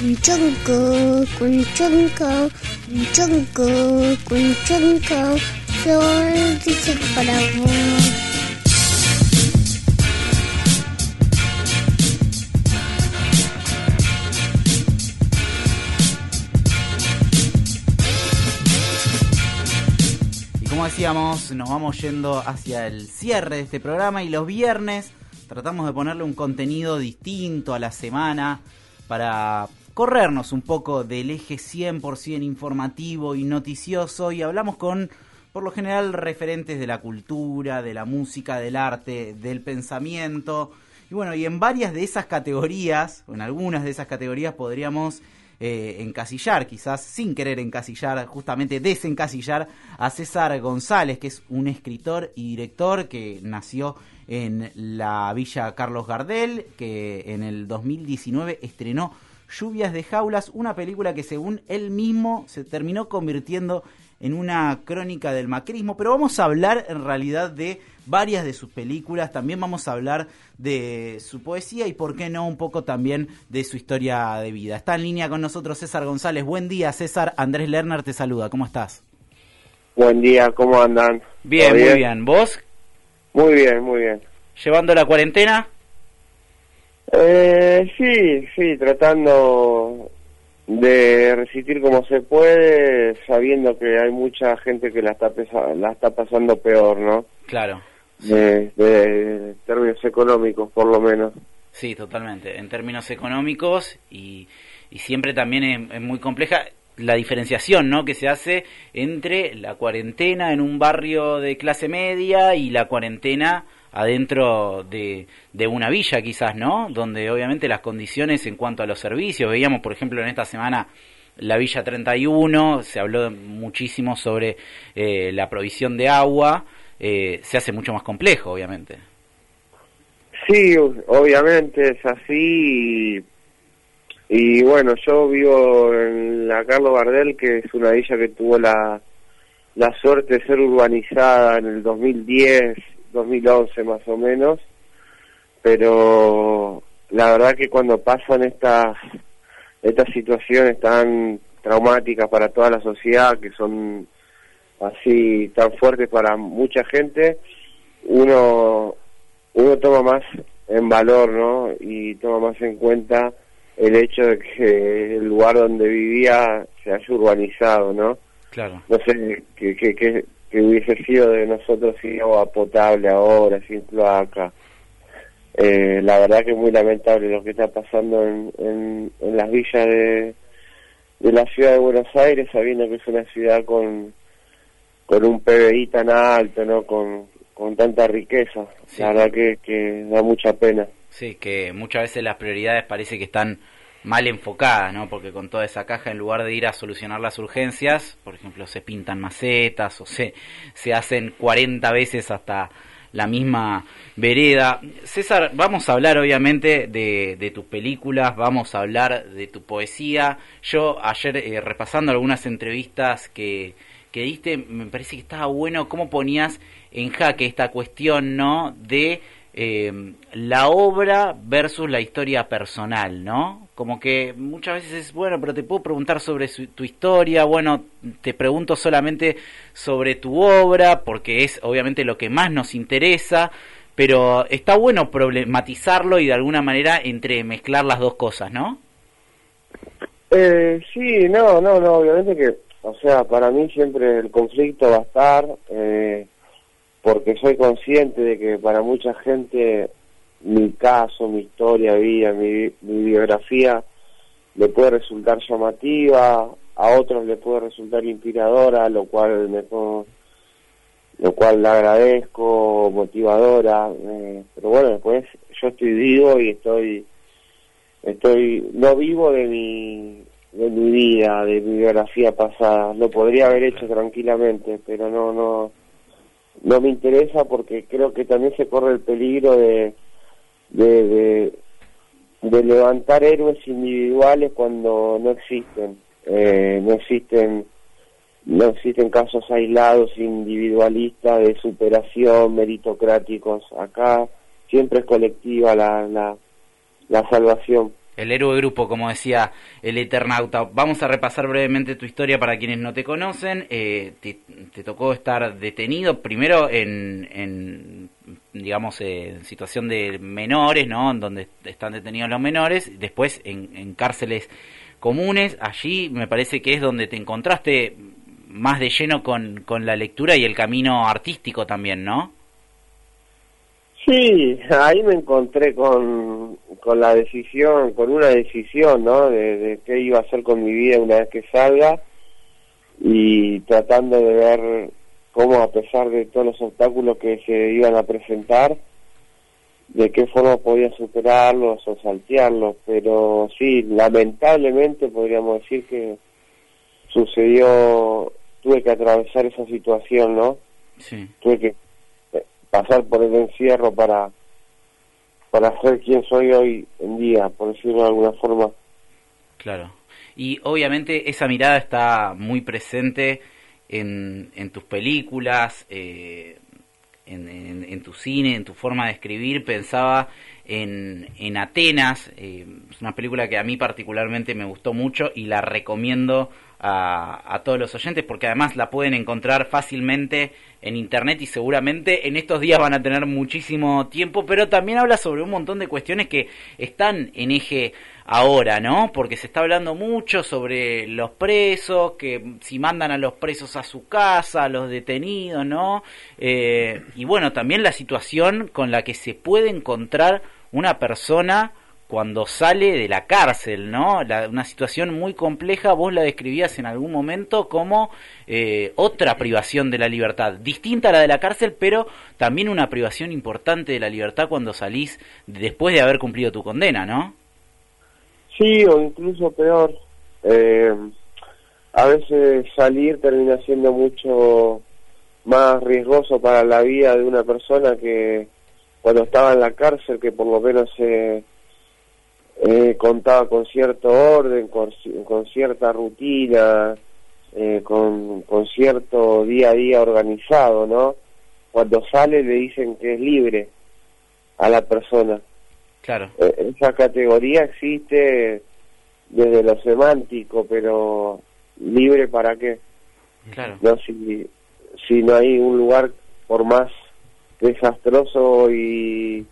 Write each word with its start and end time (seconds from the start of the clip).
chunco, 0.00 1.24
chunco, 1.36 2.50
chunco, 3.12 3.66
chunco, 4.66 5.36
flor 5.82 6.32
para 7.14 7.38
vos. 7.56 7.70
Y 20.60 20.66
como 20.66 20.84
decíamos, 20.86 21.50
nos 21.52 21.68
vamos 21.68 22.00
yendo 22.00 22.38
hacia 22.38 22.86
el 22.86 23.06
cierre 23.06 23.56
de 23.56 23.62
este 23.62 23.80
programa 23.80 24.22
y 24.22 24.30
los 24.30 24.46
viernes 24.46 25.10
tratamos 25.46 25.86
de 25.86 25.92
ponerle 25.92 26.22
un 26.22 26.32
contenido 26.32 26.96
distinto 26.98 27.74
a 27.74 27.78
la 27.78 27.92
semana 27.92 28.60
para 29.06 29.68
corrernos 30.00 30.52
un 30.52 30.62
poco 30.62 31.04
del 31.04 31.28
eje 31.28 31.56
100% 31.56 32.42
informativo 32.42 33.34
y 33.34 33.44
noticioso 33.44 34.32
y 34.32 34.40
hablamos 34.40 34.78
con, 34.78 35.10
por 35.52 35.62
lo 35.62 35.72
general, 35.72 36.14
referentes 36.14 36.80
de 36.80 36.86
la 36.86 37.02
cultura, 37.02 37.82
de 37.82 37.92
la 37.92 38.06
música, 38.06 38.58
del 38.58 38.76
arte, 38.76 39.34
del 39.34 39.60
pensamiento. 39.60 40.72
Y 41.10 41.14
bueno, 41.14 41.34
y 41.34 41.44
en 41.44 41.60
varias 41.60 41.92
de 41.92 42.02
esas 42.02 42.24
categorías, 42.24 43.24
o 43.26 43.34
en 43.34 43.42
algunas 43.42 43.84
de 43.84 43.90
esas 43.90 44.06
categorías 44.06 44.54
podríamos 44.54 45.20
eh, 45.60 45.96
encasillar, 45.98 46.66
quizás 46.66 47.02
sin 47.02 47.34
querer 47.34 47.58
encasillar, 47.58 48.24
justamente 48.24 48.80
desencasillar 48.80 49.68
a 49.98 50.08
César 50.08 50.58
González, 50.62 51.18
que 51.18 51.26
es 51.26 51.42
un 51.50 51.68
escritor 51.68 52.32
y 52.34 52.56
director 52.56 53.06
que 53.06 53.40
nació 53.42 53.96
en 54.28 54.72
la 54.74 55.30
Villa 55.34 55.74
Carlos 55.74 56.06
Gardel, 56.06 56.68
que 56.78 57.24
en 57.26 57.42
el 57.42 57.68
2019 57.68 58.60
estrenó 58.62 59.12
Lluvias 59.50 59.92
de 59.92 60.02
Jaulas, 60.02 60.50
una 60.54 60.74
película 60.74 61.14
que 61.14 61.22
según 61.22 61.60
él 61.68 61.90
mismo 61.90 62.44
se 62.48 62.64
terminó 62.64 63.08
convirtiendo 63.08 63.82
en 64.20 64.34
una 64.34 64.80
crónica 64.84 65.32
del 65.32 65.48
macrismo, 65.48 65.96
pero 65.96 66.10
vamos 66.10 66.38
a 66.38 66.44
hablar 66.44 66.86
en 66.88 67.04
realidad 67.04 67.50
de 67.50 67.80
varias 68.06 68.44
de 68.44 68.52
sus 68.52 68.70
películas, 68.70 69.32
también 69.32 69.58
vamos 69.60 69.88
a 69.88 69.92
hablar 69.92 70.28
de 70.58 71.18
su 71.20 71.42
poesía 71.42 71.86
y 71.86 71.94
por 71.94 72.16
qué 72.16 72.28
no 72.28 72.46
un 72.46 72.56
poco 72.56 72.84
también 72.84 73.28
de 73.48 73.64
su 73.64 73.76
historia 73.76 74.34
de 74.36 74.52
vida. 74.52 74.76
Está 74.76 74.94
en 74.94 75.02
línea 75.02 75.28
con 75.28 75.40
nosotros 75.40 75.78
César 75.78 76.04
González. 76.04 76.44
Buen 76.44 76.68
día 76.68 76.92
César, 76.92 77.32
Andrés 77.36 77.68
Lerner 77.68 78.02
te 78.02 78.12
saluda, 78.12 78.50
¿cómo 78.50 78.66
estás? 78.66 79.02
Buen 79.96 80.20
día, 80.20 80.50
¿cómo 80.50 80.80
andan? 80.80 81.22
Bien, 81.42 81.72
muy 81.72 81.94
bien. 81.94 82.24
¿Vos? 82.24 82.60
Muy 83.32 83.54
bien, 83.54 83.80
muy 83.82 84.00
bien. 84.00 84.20
¿Llevando 84.62 84.94
la 84.94 85.04
cuarentena? 85.04 85.66
Eh, 87.22 87.92
sí, 87.98 88.48
sí, 88.56 88.78
tratando 88.78 90.10
de 90.66 91.34
resistir 91.36 91.82
como 91.82 92.04
se 92.06 92.20
puede, 92.22 93.14
sabiendo 93.26 93.78
que 93.78 93.98
hay 93.98 94.10
mucha 94.10 94.56
gente 94.58 94.90
que 94.90 95.02
la 95.02 95.12
está 95.12 95.30
la 95.74 95.92
está 95.92 96.14
pasando 96.14 96.56
peor, 96.56 96.98
¿no? 96.98 97.26
Claro. 97.46 97.82
De, 98.20 98.70
de 98.76 99.54
términos 99.66 100.02
económicos, 100.04 100.70
por 100.72 100.86
lo 100.86 101.00
menos. 101.00 101.32
Sí, 101.72 101.94
totalmente. 101.94 102.58
En 102.58 102.68
términos 102.68 103.10
económicos 103.10 103.98
y, 104.10 104.48
y 104.90 104.98
siempre 104.98 105.34
también 105.34 105.64
es, 105.64 105.94
es, 105.96 106.00
muy 106.00 106.20
compleja 106.20 106.66
la 106.96 107.14
diferenciación, 107.14 107.90
¿no? 107.90 108.04
Que 108.04 108.14
se 108.14 108.28
hace 108.28 108.64
entre 108.92 109.54
la 109.54 109.74
cuarentena 109.74 110.52
en 110.52 110.60
un 110.60 110.78
barrio 110.78 111.38
de 111.38 111.56
clase 111.56 111.88
media 111.88 112.54
y 112.54 112.70
la 112.70 112.86
cuarentena 112.86 113.64
adentro 113.92 114.84
de, 114.84 115.26
de, 115.52 115.66
una 115.66 115.90
villa 115.90 116.22
quizás, 116.22 116.54
¿no? 116.54 116.88
Donde 116.90 117.30
obviamente 117.30 117.68
las 117.68 117.80
condiciones 117.80 118.46
en 118.46 118.56
cuanto 118.56 118.82
a 118.82 118.86
los 118.86 118.98
servicios, 118.98 119.50
veíamos 119.50 119.80
por 119.80 119.92
ejemplo 119.92 120.22
en 120.22 120.28
esta 120.28 120.44
semana 120.44 120.88
la 121.40 121.56
Villa 121.56 121.82
31, 121.82 122.82
se 122.82 123.00
habló 123.00 123.30
muchísimo 123.30 124.16
sobre 124.16 124.56
eh, 124.94 125.32
la 125.32 125.48
provisión 125.48 125.96
de 125.96 126.08
agua, 126.08 126.64
eh, 126.98 127.40
se 127.42 127.56
hace 127.56 127.72
mucho 127.72 127.92
más 127.92 128.02
complejo, 128.02 128.52
obviamente. 128.52 128.98
Sí, 130.46 130.76
obviamente 130.76 131.92
es 131.92 132.04
así. 132.04 133.24
Y, 134.28 134.62
bueno, 134.62 134.94
yo 135.06 135.28
vivo 135.28 135.92
en 135.94 136.46
la 136.46 136.64
Carlos 136.64 136.92
Bardel, 136.92 137.36
que 137.36 137.58
es 137.58 137.74
una 137.74 137.90
villa 137.90 138.16
que 138.16 138.28
tuvo 138.28 138.58
la, 138.58 139.00
la 139.74 139.92
suerte 140.00 140.38
de 140.38 140.46
ser 140.46 140.60
urbanizada 140.60 141.58
en 141.58 141.66
el 141.66 141.82
2010 141.82 142.76
2011 143.12 143.82
más 143.84 144.00
o 144.06 144.16
menos, 144.16 144.60
pero 145.62 146.82
la 147.10 147.32
verdad 147.32 147.54
que 147.54 147.68
cuando 147.68 147.98
pasan 147.98 148.44
estas 148.44 148.96
estas 149.82 150.12
situaciones 150.12 150.78
tan 150.80 151.40
traumáticas 151.62 152.28
para 152.28 152.48
toda 152.48 152.70
la 152.70 152.80
sociedad, 152.80 153.38
que 153.38 153.50
son 153.50 154.06
así 154.80 155.48
tan 155.54 155.72
fuertes 155.72 156.08
para 156.08 156.36
mucha 156.36 156.84
gente, 156.84 157.38
uno 158.04 158.94
uno 159.54 159.76
toma 159.78 160.02
más 160.02 160.22
en 160.68 160.88
valor, 160.88 161.30
¿no? 161.30 161.68
Y 161.80 162.14
toma 162.16 162.48
más 162.50 162.60
en 162.62 162.76
cuenta 162.76 163.32
el 163.76 163.96
hecho 163.96 164.22
de 164.22 164.38
que 164.38 165.16
el 165.16 165.24
lugar 165.24 165.56
donde 165.56 165.88
vivía 165.88 166.66
se 166.84 166.92
haya 166.92 167.04
urbanizado, 167.08 167.92
¿no? 167.92 168.18
Claro. 168.50 168.82
No 168.88 168.98
sé 169.06 169.42
qué, 169.56 169.76
qué, 169.76 169.94
qué, 169.94 170.24
que 170.50 170.60
hubiese 170.60 170.96
sido 171.04 171.30
de 171.30 171.46
nosotros 171.46 171.96
sin 172.02 172.20
agua 172.20 172.50
potable 172.50 173.08
ahora, 173.08 173.60
sin 173.66 173.80
cloaca. 173.82 174.52
Eh, 175.54 176.00
la 176.02 176.18
verdad 176.20 176.44
que 176.44 176.52
es 176.52 176.56
muy 176.56 176.70
lamentable 176.70 177.28
lo 177.28 177.42
que 177.42 177.50
está 177.50 177.68
pasando 177.68 178.26
en, 178.26 178.52
en, 178.58 179.12
en 179.20 179.36
las 179.36 179.50
villas 179.50 179.86
de, 179.86 180.34
de 181.20 181.32
la 181.32 181.44
ciudad 181.46 181.72
de 181.72 181.78
Buenos 181.78 182.06
Aires, 182.14 182.48
sabiendo 182.52 182.88
que 182.88 182.96
es 182.96 183.06
una 183.06 183.24
ciudad 183.32 183.64
con, 183.64 184.12
con 185.06 185.24
un 185.24 185.40
PBI 185.40 185.88
tan 185.88 186.10
alto, 186.10 186.64
¿no? 186.64 186.84
Con, 186.84 187.26
con 187.54 187.76
tanta 187.76 188.06
riqueza. 188.06 188.66
Sí. 188.86 189.02
La 189.02 189.08
verdad 189.08 189.30
que, 189.32 189.58
que 189.62 190.04
da 190.08 190.22
mucha 190.22 190.52
pena. 190.54 190.88
Sí, 191.08 191.34
que 191.34 191.72
muchas 191.72 192.02
veces 192.02 192.22
las 192.22 192.36
prioridades 192.36 192.84
parece 192.84 193.18
que 193.18 193.24
están 193.24 193.58
mal 194.04 194.26
enfocadas, 194.26 194.92
¿no? 194.92 195.08
Porque 195.08 195.32
con 195.32 195.48
toda 195.48 195.64
esa 195.64 195.84
caja, 195.84 196.10
en 196.10 196.18
lugar 196.18 196.44
de 196.44 196.54
ir 196.54 196.66
a 196.66 196.72
solucionar 196.72 197.20
las 197.20 197.38
urgencias, 197.38 198.18
por 198.24 198.34
ejemplo, 198.34 198.66
se 198.66 198.80
pintan 198.80 199.20
macetas 199.20 200.00
o 200.00 200.06
se, 200.06 200.34
se 200.74 200.94
hacen 200.94 201.34
40 201.38 201.92
veces 201.92 202.30
hasta 202.30 202.70
la 203.12 203.26
misma 203.26 203.84
vereda. 204.16 204.80
César, 205.04 205.50
vamos 205.54 205.88
a 205.88 205.94
hablar 205.94 206.18
obviamente 206.18 206.86
de, 206.86 207.52
tus 207.54 207.64
películas, 207.64 208.36
vamos 208.36 208.74
a 208.74 208.80
hablar 208.80 209.30
de 209.30 209.46
tu 209.46 209.62
poesía. 209.62 210.38
Yo 210.62 211.04
ayer 211.04 211.36
eh, 211.36 211.60
repasando 211.60 212.12
algunas 212.12 212.46
entrevistas 212.46 213.28
que, 213.28 213.74
que 214.10 214.22
diste, 214.22 214.56
me 214.56 214.86
parece 214.86 215.16
que 215.16 215.22
estaba 215.22 215.46
bueno 215.46 215.88
cómo 215.88 216.08
ponías 216.08 216.60
en 216.92 217.10
jaque 217.10 217.46
esta 217.46 217.70
cuestión, 217.70 218.36
¿no? 218.36 218.76
De 218.78 219.20
eh, 219.52 220.14
la 220.32 220.68
obra 220.68 221.34
versus 221.36 221.90
la 221.90 222.00
historia 222.00 222.48
personal, 222.48 223.24
¿no? 223.24 223.68
Como 223.74 223.98
que 223.98 224.34
muchas 224.36 224.74
veces 224.74 224.92
es, 224.92 225.12
bueno, 225.12 225.40
pero 225.40 225.54
te 225.54 225.62
puedo 225.62 225.82
preguntar 225.82 226.20
sobre 226.20 226.48
su, 226.48 226.66
tu 226.66 226.84
historia, 226.84 227.44
bueno, 227.44 227.84
te 228.20 228.34
pregunto 228.34 228.76
solamente 228.76 229.36
sobre 229.72 230.16
tu 230.16 230.42
obra, 230.42 231.02
porque 231.02 231.44
es 231.44 231.60
obviamente 231.62 232.04
lo 232.04 232.18
que 232.18 232.28
más 232.28 232.50
nos 232.50 232.74
interesa, 232.74 233.50
pero 233.94 234.46
está 234.50 234.76
bueno 234.76 235.10
problematizarlo 235.10 236.18
y 236.18 236.26
de 236.26 236.34
alguna 236.34 236.62
manera 236.62 237.00
entremezclar 237.02 237.84
las 237.84 238.00
dos 238.00 238.14
cosas, 238.14 238.52
¿no? 238.52 238.78
Eh, 240.30 240.80
sí, 240.94 241.28
no, 241.28 241.60
no, 241.60 241.80
no, 241.80 241.94
obviamente 241.94 242.36
que, 242.36 242.56
o 242.82 242.94
sea, 242.94 243.24
para 243.24 243.50
mí 243.50 243.68
siempre 243.70 244.18
el 244.18 244.30
conflicto 244.30 244.88
va 244.88 244.98
a 244.98 245.02
estar, 245.02 245.46
eh, 245.68 246.26
porque 247.02 247.34
soy 247.36 247.56
consciente 247.56 248.20
de 248.20 248.38
que 248.38 248.58
para 248.58 248.82
mucha 248.82 249.12
gente 249.14 249.90
mi 250.40 250.72
caso, 250.72 251.28
mi 251.28 251.40
historia, 251.40 251.94
vida, 251.94 252.32
mi, 252.32 252.70
mi 252.82 253.04
biografía 253.04 253.82
le 254.54 254.68
puede 254.68 254.90
resultar 254.90 255.38
llamativa, 255.48 256.50
a 256.76 256.98
otros 256.98 257.26
le 257.26 257.36
puede 257.36 257.60
resultar 257.60 258.04
inspiradora, 258.04 258.88
lo 258.88 259.04
cual 259.04 259.48
me 259.48 259.62
lo 261.18 261.32
cual 261.32 261.60
le 261.60 261.68
agradezco, 261.68 262.90
motivadora, 262.90 263.90
eh, 263.92 264.42
pero 264.54 264.70
bueno, 264.70 264.88
después 264.90 265.26
yo 265.60 265.68
estoy 265.68 265.92
vivo 265.92 266.40
y 266.40 266.50
estoy 266.50 267.04
estoy 268.02 268.66
no 268.72 268.96
vivo 268.96 269.30
de 269.30 269.46
mi 269.46 270.24
de 270.52 270.70
mi 270.70 270.90
vida, 270.90 271.44
de 271.44 271.60
mi 271.60 271.78
biografía 271.78 272.32
pasada, 272.32 272.94
lo 272.94 273.10
podría 273.10 273.46
haber 273.46 273.64
hecho 273.64 273.86
tranquilamente, 273.86 274.80
pero 274.86 275.10
no 275.10 275.32
no 275.34 275.72
no 276.62 276.80
me 276.80 276.88
interesa 276.88 277.44
porque 277.44 277.84
creo 277.84 278.14
que 278.14 278.24
también 278.24 278.56
se 278.56 278.66
corre 278.66 278.92
el 278.92 279.00
peligro 279.00 279.56
de 279.56 279.94
de, 280.70 281.52
de, 282.42 282.64
levantar 282.64 283.22
héroes 283.24 283.58
individuales 283.66 284.52
cuando 284.54 285.18
no 285.20 285.30
existen, 285.30 285.98
eh, 286.24 286.80
no 286.82 286.94
existen 286.94 287.66
no 288.46 288.64
existen 288.66 289.10
casos 289.10 289.44
aislados 289.50 290.10
individualistas 290.16 291.40
de 291.40 291.54
superación 291.60 292.54
meritocráticos 292.54 293.62
acá 293.78 294.26
siempre 294.68 295.00
es 295.00 295.04
colectiva 295.04 295.76
la 295.76 296.08
la, 296.08 296.36
la 297.08 297.28
salvación 297.28 297.92
El 298.16 298.32
héroe 298.32 298.56
grupo, 298.56 298.88
como 298.88 299.08
decía 299.08 299.52
el 299.82 299.98
Eternauta. 299.98 300.64
Vamos 300.64 301.02
a 301.02 301.08
repasar 301.08 301.48
brevemente 301.48 301.96
tu 301.96 302.06
historia 302.06 302.38
para 302.38 302.58
quienes 302.58 302.78
no 302.78 302.92
te 302.92 303.02
conocen. 303.02 303.66
Eh, 303.70 304.12
te, 304.20 304.82
tocó 304.82 305.12
estar 305.12 305.58
detenido 305.58 306.20
primero 306.20 306.68
en, 306.70 308.09
digamos, 308.62 309.00
en 309.00 309.44
situación 309.44 309.88
de 309.88 310.18
menores, 310.18 310.86
¿no? 310.86 311.10
En 311.10 311.20
donde 311.20 311.48
están 311.64 311.92
detenidos 311.92 312.30
los 312.30 312.40
menores. 312.40 312.98
Después 312.98 313.40
en, 313.44 313.94
cárceles 313.94 314.48
comunes. 314.98 315.56
Allí 315.60 316.10
me 316.10 316.26
parece 316.26 316.62
que 316.62 316.74
es 316.74 316.80
donde 316.80 317.06
te 317.06 317.16
encontraste 317.16 317.96
más 318.48 318.80
de 318.80 318.90
lleno 318.90 319.22
con, 319.22 319.62
con 319.64 319.86
la 319.86 319.96
lectura 319.96 320.36
y 320.36 320.44
el 320.44 320.54
camino 320.54 321.06
artístico 321.06 321.66
también, 321.66 322.04
¿no? 322.04 322.32
Sí, 324.06 324.58
ahí 324.70 325.02
me 325.02 325.14
encontré 325.14 325.74
con, 325.74 326.56
con 326.80 327.00
la 327.00 327.14
decisión, 327.14 327.92
con 327.92 328.10
una 328.10 328.28
decisión, 328.28 329.04
¿no? 329.04 329.28
De, 329.30 329.78
qué 329.84 330.00
iba 330.00 330.18
a 330.18 330.22
hacer 330.22 330.42
con 330.42 330.64
mi 330.64 330.72
vida 330.72 330.98
una 330.98 331.20
vez 331.20 331.28
que 331.28 331.42
salga 331.52 332.00
y 332.98 333.60
tratando 333.60 334.18
de 334.18 334.34
ver 334.34 334.90
cómo 335.32 335.56
a 335.56 335.70
pesar 335.70 336.10
de 336.10 336.26
todos 336.26 336.46
los 336.46 336.60
obstáculos 336.60 337.18
que 337.18 337.40
se 337.46 337.72
iban 337.72 337.94
a 337.94 338.02
presentar, 338.02 338.76
de 339.88 340.10
qué 340.10 340.26
forma 340.26 340.56
podía 340.56 340.90
superarlos 340.92 341.86
o 341.86 341.96
saltearlos, 342.02 342.76
pero 342.86 343.48
sí, 343.58 343.82
lamentablemente 343.82 345.08
podríamos 345.08 345.62
decir 345.62 345.86
que 345.86 346.16
sucedió, 347.08 348.32
tuve 348.62 348.82
que 348.82 348.90
atravesar 348.90 349.46
esa 349.46 349.66
situación, 349.66 350.36
¿no? 350.36 350.58
Sí. 350.98 351.28
Tuve 351.40 351.58
que 351.58 351.74
pasar 352.70 353.04
por 353.04 353.22
el 353.24 353.34
encierro 353.34 353.92
para 353.92 354.30
para 355.50 355.78
ser 355.80 356.00
quien 356.00 356.22
soy 356.24 356.52
hoy 356.52 356.86
en 357.00 357.18
día, 357.18 357.48
por 357.48 357.74
decirlo 357.74 358.02
de 358.02 358.08
alguna 358.08 358.32
forma. 358.34 358.70
Claro. 359.56 359.92
Y 360.36 360.60
obviamente 360.62 361.28
esa 361.28 361.48
mirada 361.48 361.76
está 361.76 362.34
muy 362.36 362.60
presente 362.60 363.40
en, 363.90 364.70
tus 364.72 364.84
películas, 364.84 365.84
eh, 365.90 366.58
en, 367.26 367.48
en, 367.88 368.02
tu 368.02 368.12
cine, 368.12 368.54
en 368.54 368.64
tu 368.64 368.74
forma 368.74 369.06
de 369.06 369.12
escribir. 369.12 369.64
Pensaba 369.64 370.28
en, 370.64 371.28
en 371.38 371.56
Atenas, 371.56 372.30
eh, 372.36 372.66
es 372.90 373.00
una 373.00 373.14
película 373.14 373.48
que 373.48 373.58
a 373.58 373.64
mí 373.64 373.76
particularmente 373.76 374.54
me 374.54 374.64
gustó 374.64 374.94
mucho 374.94 375.32
y 375.34 375.46
la 375.46 375.60
recomiendo 375.60 376.50
a, 376.78 377.54
a 377.54 377.62
todos 377.62 377.78
los 377.78 377.94
oyentes 377.94 378.24
porque 378.24 378.46
además 378.46 378.74
la 378.74 378.88
pueden 378.88 379.12
encontrar 379.12 379.66
fácilmente 379.66 380.52
en 380.80 380.96
internet 380.96 381.42
y 381.42 381.46
seguramente 381.46 382.26
en 382.26 382.36
estos 382.36 382.60
días 382.60 382.78
van 382.78 382.94
a 382.94 383.02
tener 383.02 383.26
muchísimo 383.26 384.08
tiempo, 384.08 384.46
pero 384.46 384.68
también 384.68 384.98
habla 384.98 385.16
sobre 385.16 385.42
un 385.42 385.50
montón 385.50 385.78
de 385.78 385.88
cuestiones 385.88 386.28
que 386.28 386.48
están 386.78 387.32
en 387.34 387.50
eje 387.50 387.92
ahora, 388.32 388.78
¿no? 388.78 389.10
Porque 389.12 389.36
se 389.36 389.48
está 389.48 389.58
hablando 389.58 389.96
mucho 389.96 390.44
sobre 390.44 391.08
los 391.08 391.32
presos, 391.32 392.12
que 392.12 392.54
si 392.60 392.78
mandan 392.78 393.10
a 393.10 393.18
los 393.18 393.32
presos 393.32 393.74
a 393.74 393.82
su 393.82 394.06
casa, 394.06 394.62
a 394.62 394.68
los 394.68 394.88
detenidos, 394.88 395.66
¿no? 395.66 396.04
Eh, 396.38 397.02
y 397.16 397.24
bueno, 397.24 397.52
también 397.52 397.82
la 397.82 397.90
situación 397.90 398.70
con 398.72 398.92
la 398.92 399.02
que 399.02 399.14
se 399.14 399.34
puede 399.34 399.68
encontrar 399.68 400.42
una 400.70 401.00
persona 401.00 401.72
cuando 402.06 402.46
sale 402.46 402.92
de 402.92 403.08
la 403.08 403.26
cárcel, 403.26 403.90
¿no? 403.90 404.20
una 404.48 404.64
situación 404.64 405.14
muy 405.14 405.34
compleja, 405.34 405.92
vos 405.92 406.12
la 406.12 406.22
describías 406.22 406.78
en 406.80 406.86
algún 406.86 407.12
momento 407.12 407.68
como 407.68 408.10
eh, 408.48 408.92
otra 408.96 409.36
privación 409.36 409.92
de 409.92 409.98
la 409.98 410.08
libertad, 410.08 410.54
distinta 410.54 411.10
a 411.10 411.12
la 411.12 411.20
de 411.20 411.28
la 411.28 411.38
cárcel, 411.38 411.72
pero 411.72 412.08
también 412.36 412.68
una 412.68 412.90
privación 412.90 413.30
importante 413.30 413.92
de 413.92 414.00
la 414.00 414.10
libertad 414.10 414.48
cuando 414.48 414.72
salís 414.72 415.20
después 415.46 415.94
de 415.94 416.00
haber 416.00 416.18
cumplido 416.18 416.50
tu 416.50 416.64
condena, 416.64 417.06
¿no? 417.06 417.39
Sí, 418.60 418.84
o 418.84 419.00
incluso 419.00 419.50
peor. 419.52 419.94
Eh, 420.42 420.94
a 421.94 422.04
veces 422.04 422.66
salir 422.76 423.18
termina 423.18 423.56
siendo 423.64 423.90
mucho 423.90 424.82
más 425.46 425.82
riesgoso 425.82 426.38
para 426.40 426.62
la 426.62 426.82
vida 426.82 427.16
de 427.16 427.24
una 427.24 427.42
persona 427.42 427.96
que 427.96 428.48
cuando 429.00 429.22
estaba 429.22 429.54
en 429.54 429.60
la 429.60 429.70
cárcel, 429.70 430.20
que 430.20 430.30
por 430.30 430.46
lo 430.46 430.60
menos 430.60 430.90
se 430.94 431.42
eh, 432.62 432.96
contaba 432.98 433.48
con 433.48 433.64
cierto 433.64 434.08
orden, 434.08 434.68
con, 434.68 434.92
cierta 435.46 435.90
rutina, 435.94 436.94
eh, 437.54 437.80
con, 437.82 438.42
con 438.42 438.66
cierto 438.66 439.46
día 439.46 439.70
a 439.70 439.74
día 439.74 440.02
organizado, 440.02 440.86
¿no? 440.86 441.16
Cuando 441.72 442.04
sale 442.12 442.42
le 442.42 442.54
dicen 442.54 442.96
que 442.96 443.14
es 443.14 443.20
libre 443.20 443.70
a 444.58 444.68
la 444.68 444.82
persona. 444.82 445.40
Claro. 446.02 446.30
Eh, 446.38 446.72
esa 446.76 446.92
categoría 446.92 447.64
existe 447.64 448.62
desde 449.28 449.62
lo 449.62 449.80
semántico, 449.82 450.66
pero 450.68 451.40
libre 451.80 452.28
para 452.28 452.56
qué? 452.56 452.78
Claro. 453.50 453.78
No, 453.80 453.96
si, 453.98 454.48
si 455.06 455.22
no 455.22 455.34
hay 455.34 455.58
un 455.58 455.76
lugar 455.76 456.10
por 456.46 456.64
más 456.64 456.90
desastroso 457.60 458.70
y 458.70 459.46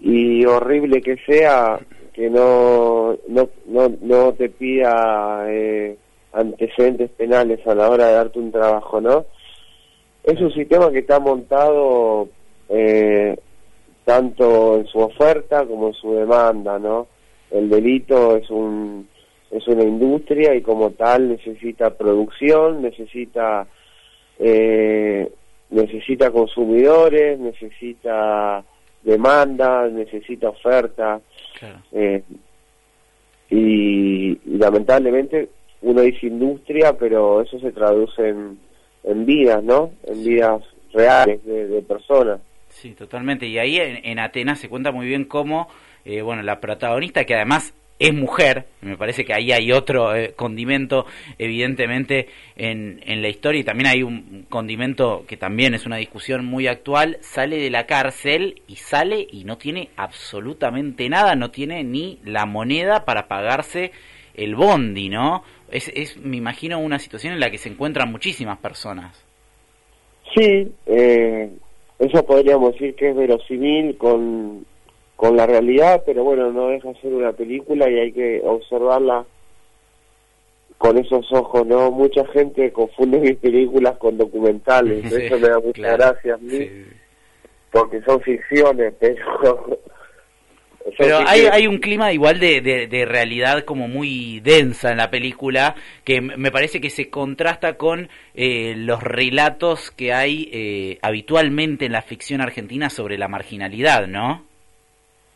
y 0.00 0.44
horrible 0.44 1.00
que 1.00 1.16
sea, 1.26 1.78
que 2.12 2.28
no, 2.28 3.16
no, 3.28 3.48
no, 3.66 3.92
no 4.00 4.32
te 4.34 4.48
pida 4.48 5.44
eh, 5.48 5.96
antecedentes 6.32 7.10
penales 7.10 7.66
a 7.66 7.74
la 7.74 7.88
hora 7.88 8.06
de 8.08 8.12
darte 8.12 8.38
un 8.38 8.52
trabajo, 8.52 9.00
¿no? 9.00 9.24
Es 10.22 10.40
un 10.40 10.52
sistema 10.52 10.90
que 10.90 10.98
está 10.98 11.18
montado 11.18 12.28
eh, 12.68 13.36
tanto 14.06 14.76
en 14.76 14.86
su 14.86 15.00
oferta 15.00 15.66
como 15.66 15.88
en 15.88 15.94
su 15.94 16.14
demanda, 16.14 16.78
¿no? 16.78 17.08
El 17.50 17.68
delito 17.68 18.36
es 18.36 18.48
un 18.50 19.08
es 19.50 19.66
una 19.66 19.82
industria 19.82 20.54
y 20.54 20.62
como 20.62 20.92
tal 20.92 21.28
necesita 21.28 21.90
producción, 21.90 22.82
necesita 22.82 23.66
eh, 24.38 25.28
necesita 25.70 26.30
consumidores, 26.30 27.36
necesita 27.40 28.62
demanda, 29.02 29.88
necesita 29.88 30.50
oferta. 30.50 31.20
Eh, 31.90 32.22
y, 33.50 34.38
lamentablemente 34.56 35.48
uno 35.82 36.00
dice 36.02 36.28
industria, 36.28 36.96
pero 36.96 37.42
eso 37.42 37.58
se 37.58 37.72
traduce 37.72 38.28
en, 38.28 38.58
en 39.02 39.26
vidas, 39.26 39.64
¿no? 39.64 39.90
En 40.04 40.22
vidas 40.22 40.62
reales 40.92 41.44
de, 41.44 41.82
personas. 41.82 42.40
Sí, 42.80 42.90
totalmente. 42.90 43.46
Y 43.46 43.58
ahí 43.58 43.78
en, 43.80 44.18
Atenas 44.18 44.58
se 44.60 44.68
cuenta 44.68 44.92
muy 44.92 45.06
bien 45.06 45.24
cómo, 45.24 45.68
eh, 46.04 46.20
bueno, 46.20 46.42
la 46.42 46.60
protagonista, 46.60 47.24
que 47.24 47.34
además 47.34 47.72
es 47.98 48.12
mujer, 48.12 48.66
me 48.82 48.98
parece 48.98 49.24
que 49.24 49.32
ahí 49.32 49.50
hay 49.52 49.72
otro 49.72 50.14
eh, 50.14 50.34
condimento 50.36 51.06
evidentemente 51.38 52.28
en, 52.54 53.00
en, 53.06 53.22
la 53.22 53.28
historia 53.30 53.62
y 53.62 53.64
también 53.64 53.86
hay 53.86 54.02
un 54.02 54.44
condimento 54.50 55.24
que 55.26 55.38
también 55.38 55.72
es 55.72 55.86
una 55.86 55.96
discusión 55.96 56.44
muy 56.44 56.66
actual, 56.66 57.16
sale 57.22 57.56
de 57.56 57.70
la 57.70 57.86
cárcel 57.86 58.60
y 58.68 58.76
sale 58.76 59.26
y 59.32 59.44
no 59.44 59.56
tiene 59.56 59.88
absolutamente 59.96 61.08
nada, 61.08 61.34
no 61.34 61.50
tiene 61.50 61.82
ni 61.82 62.20
la 62.22 62.44
moneda 62.44 63.06
para 63.06 63.26
pagarse 63.26 63.92
el 64.34 64.54
bondi, 64.54 65.08
¿no? 65.08 65.42
Es, 65.70 65.90
es 65.94 66.18
me 66.18 66.36
imagino, 66.36 66.78
una 66.78 66.98
situación 66.98 67.32
en 67.32 67.40
la 67.40 67.50
que 67.50 67.56
se 67.56 67.70
encuentran 67.70 68.12
muchísimas 68.12 68.58
personas. 68.58 69.24
Sí, 70.34 70.70
eh, 70.84 71.50
eso 71.98 72.24
podríamos 72.24 72.72
decir 72.72 72.94
que 72.94 73.10
es 73.10 73.16
verosímil 73.16 73.96
con 73.96 74.64
con 75.16 75.34
la 75.34 75.46
realidad, 75.46 76.02
pero 76.04 76.22
bueno, 76.24 76.52
no 76.52 76.68
deja 76.68 76.90
de 76.90 77.00
ser 77.00 77.14
una 77.14 77.32
película 77.32 77.88
y 77.90 77.98
hay 77.98 78.12
que 78.12 78.42
observarla 78.44 79.24
con 80.76 80.98
esos 80.98 81.32
ojos, 81.32 81.66
¿no? 81.66 81.90
Mucha 81.90 82.24
gente 82.26 82.70
confunde 82.70 83.18
mis 83.18 83.36
películas 83.36 83.96
con 83.96 84.18
documentales, 84.18 85.04
eso 85.12 85.38
me 85.38 85.48
da 85.48 85.58
muchas 85.58 85.96
gracias 85.96 86.34
a 86.34 86.42
mí, 86.42 86.70
porque 87.72 88.02
son 88.02 88.20
ficciones, 88.20 88.92
pero... 89.00 89.78
Pero 90.96 91.18
hay, 91.26 91.42
hay 91.50 91.66
un 91.66 91.78
clima 91.78 92.12
igual 92.12 92.38
de, 92.38 92.60
de, 92.60 93.04
realidad 93.04 93.64
como 93.64 93.88
muy 93.88 94.40
densa 94.40 94.90
en 94.92 94.98
la 94.98 95.10
película 95.10 95.74
que 96.04 96.20
me 96.20 96.50
parece 96.50 96.80
que 96.80 96.90
se 96.90 97.10
contrasta 97.10 97.76
con 97.76 98.08
eh, 98.34 98.74
los 98.76 99.02
relatos 99.02 99.90
que 99.90 100.12
hay 100.12 100.48
eh, 100.52 100.98
habitualmente 101.02 101.86
en 101.86 101.92
la 101.92 102.02
ficción 102.02 102.40
argentina 102.40 102.88
sobre 102.88 103.18
la 103.18 103.28
marginalidad, 103.28 104.06
¿no? 104.06 104.44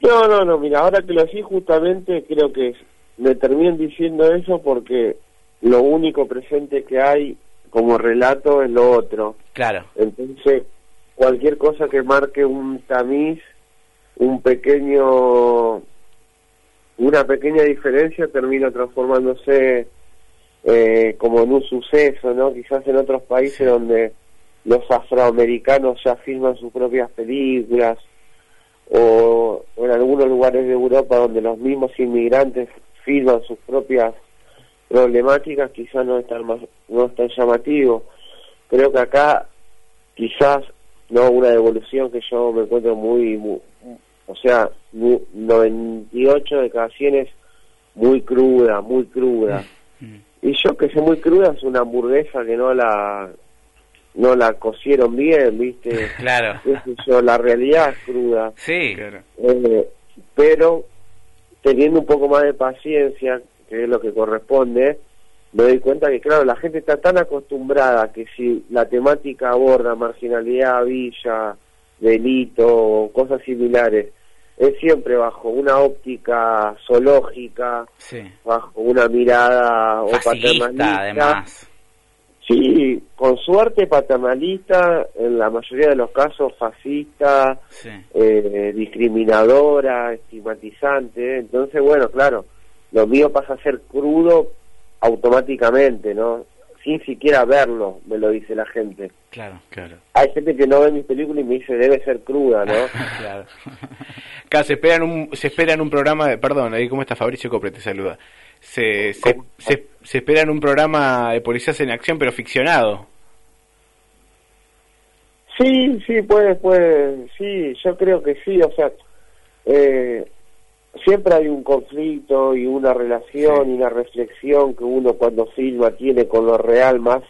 No, 0.03 0.29
no, 0.29 0.45
no, 0.45 0.59
mira, 0.59 0.81
ahora 0.81 1.03
que 1.03 1.13
lo 1.13 1.23
así 1.23 1.43
justamente 1.43 2.25
creo 2.27 2.53
que 2.53 2.75
me 3.19 3.35
terminan 3.35 3.77
diciendo 3.77 4.33
eso 4.33 4.63
porque 4.63 5.17
lo 5.61 5.83
único 5.83 6.27
presente 6.27 6.85
que 6.85 7.01
hay 7.01 7.37
como 7.69 7.99
relato 7.99 8.63
es 8.63 8.71
lo 8.71 8.91
otro. 8.91 9.37
Claro. 9.53 9.85
Entonces, 9.95 10.65
cualquier 11.15 11.59
cosa 11.59 11.89
que 11.89 12.03
marque 12.03 12.45
un 12.45 12.81
tamiz, 12.87 13.41
un 14.21 14.43
pequeño, 14.43 15.83
una 16.99 17.25
pequeña 17.27 17.63
diferencia 17.63 18.29
termina 18.29 18.71
transformándose 18.71 19.89
eh, 20.63 21.15
como 21.19 21.43
en 21.43 21.53
un 21.53 21.63
suceso, 21.63 22.35
¿no? 22.35 22.53
Quizás 22.53 22.87
en 22.87 22.97
otros 22.97 23.23
países 23.23 23.67
donde 23.67 24.13
los 24.67 24.89
afroamericanos 24.91 25.99
ya 26.05 26.17
filman 26.17 26.55
sus 26.57 26.71
propias 26.71 27.11
películas 27.13 27.97
o, 28.91 29.65
en 29.77 29.91
algunos 29.91 30.27
lugares 30.27 30.67
de 30.67 30.73
Europa 30.73 31.17
donde 31.17 31.41
los 31.41 31.57
mismos 31.57 31.99
inmigrantes 31.99 32.69
firman 33.07 33.43
sus 33.45 33.57
propias 33.61 34.13
problemáticas, 34.89 35.71
quizás 35.71 36.05
no 36.05 36.19
es 36.19 36.27
tan, 36.27 36.45
más, 36.45 36.61
no 36.89 37.07
es 37.07 37.15
tan 37.15 37.29
llamativo. 37.29 38.05
Creo 38.69 38.93
que 38.93 38.99
acá 38.99 39.49
quizás 40.15 40.63
no 41.09 41.31
una 41.31 41.55
evolución 41.55 42.11
que 42.11 42.21
yo 42.31 42.53
me 42.53 42.63
encuentro 42.65 42.95
muy, 42.95 43.39
o 44.31 44.37
sea, 44.37 44.71
98 44.93 46.57
de 46.57 46.71
cada 46.71 46.89
100 46.89 47.15
es 47.17 47.29
muy 47.95 48.23
cruda, 48.23 48.81
muy 48.81 49.07
cruda. 49.07 49.65
Mm. 49.99 50.17
Y 50.43 50.53
yo 50.65 50.77
que 50.77 50.89
sé 50.89 51.01
muy 51.01 51.19
cruda 51.19 51.53
es 51.57 51.63
una 51.63 51.81
hamburguesa 51.81 52.45
que 52.45 52.57
no 52.57 52.73
la 52.73 53.31
no 54.15 54.35
la 54.35 54.53
cocieron 54.55 55.17
bien, 55.17 55.59
¿viste? 55.59 56.09
Claro. 56.19 56.61
la 57.23 57.39
realidad 57.39 57.91
es 57.91 57.99
cruda. 58.05 58.53
Sí, 58.57 58.95
claro. 58.95 59.21
Eh, 59.39 59.89
pero 60.35 60.85
teniendo 61.63 62.01
un 62.01 62.07
poco 62.07 62.29
más 62.29 62.43
de 62.43 62.55
paciencia, 62.55 63.41
que 63.69 63.83
es 63.83 63.89
lo 63.89 64.01
que 64.01 64.13
corresponde, 64.13 64.99
me 65.53 65.65
doy 65.65 65.79
cuenta 65.81 66.09
que, 66.09 66.21
claro, 66.21 66.45
la 66.45 66.57
gente 66.57 66.79
está 66.79 66.97
tan 66.97 67.19
acostumbrada 67.19 68.13
que 68.13 68.27
si 68.37 68.65
la 68.71 68.89
temática 68.89 69.51
aborda 69.51 69.95
marginalidad, 69.95 70.85
villa, 70.85 71.57
delito 71.99 72.67
o 72.67 73.13
cosas 73.13 73.43
similares, 73.43 74.13
es 74.61 74.79
siempre 74.79 75.17
bajo 75.17 75.49
una 75.49 75.79
óptica 75.79 76.77
zoológica, 76.87 77.87
bajo 78.45 78.81
una 78.83 79.09
mirada 79.09 80.03
o 80.03 80.11
paternalista. 80.11 81.01
además. 81.01 81.67
Sí, 82.47 83.03
con 83.17 83.39
suerte 83.39 83.87
paternalista, 83.87 85.07
en 85.15 85.39
la 85.39 85.49
mayoría 85.49 85.89
de 85.89 85.97
los 85.97 86.11
casos 86.11 86.53
fascista, 86.59 87.59
eh, 88.13 88.73
discriminadora, 88.75 90.13
estigmatizante. 90.13 91.39
Entonces, 91.39 91.81
bueno, 91.81 92.11
claro, 92.11 92.45
lo 92.93 93.07
mío 93.07 93.33
pasa 93.33 93.55
a 93.55 93.63
ser 93.63 93.81
crudo 93.91 94.53
automáticamente, 95.01 96.15
¿no? 96.15 96.45
Sin 96.83 96.99
siquiera 97.05 97.45
verlo, 97.45 98.01
me 98.07 98.17
lo 98.17 98.31
dice 98.31 98.55
la 98.55 98.65
gente. 98.67 99.11
Claro, 99.31 99.61
claro. 99.69 99.97
Hay 100.15 100.33
gente 100.33 100.57
que 100.57 100.67
no 100.67 100.81
ve 100.81 100.93
mis 100.93 101.05
películas 101.05 101.45
y 101.45 101.47
me 101.47 101.55
dice, 101.57 101.75
debe 101.75 102.03
ser 102.05 102.21
cruda, 102.21 102.65
¿no? 102.65 102.73
claro. 103.19 103.45
Acá 104.47 104.65
se 104.65 104.75
espera 104.75 104.97
en 104.97 105.03
un, 105.03 105.37
se 105.37 105.49
espera 105.49 105.75
en 105.75 105.81
un 105.83 105.91
programa 105.91 106.29
de, 106.29 106.39
perdón, 106.39 106.73
ahí 106.73 106.89
cómo 106.89 107.03
está 107.03 107.15
Fabricio 107.15 107.51
Copre, 107.51 107.71
te 107.71 107.81
saluda. 107.81 108.19
Se, 108.61 109.13
se, 109.13 109.37
se, 109.59 109.87
se 110.03 110.19
espera 110.19 110.43
en 110.43 110.51
un 110.51 110.61
programa 110.61 111.33
de 111.33 111.41
policías 111.43 111.81
en 111.81 111.91
acción, 111.91 112.19
pero 112.19 112.33
ficcionado. 112.33 113.07
Sí, 115.59 116.01
sí, 116.07 116.23
puede, 116.23 116.55
puede, 116.55 117.29
sí, 117.37 117.75
yo 117.85 117.95
creo 117.99 118.23
que 118.23 118.35
sí, 118.45 118.59
o 118.63 118.73
sea, 118.73 118.91
eh, 119.67 120.25
siempre 121.05 121.35
hay 121.35 121.49
un 121.49 121.63
conflicto 121.63 122.55
y 122.55 122.67
una 122.67 122.93
relación 122.93 123.71
y 123.71 123.75
una 123.75 123.89
reflexión 123.89 124.75
que 124.75 124.85
uno 124.85 125.15
cuando 125.15 125.47
filma 125.47 125.93
tiene 125.93 126.27
con 126.27 126.47
lo 126.47 126.59
real 126.59 127.01
más 127.01 127.23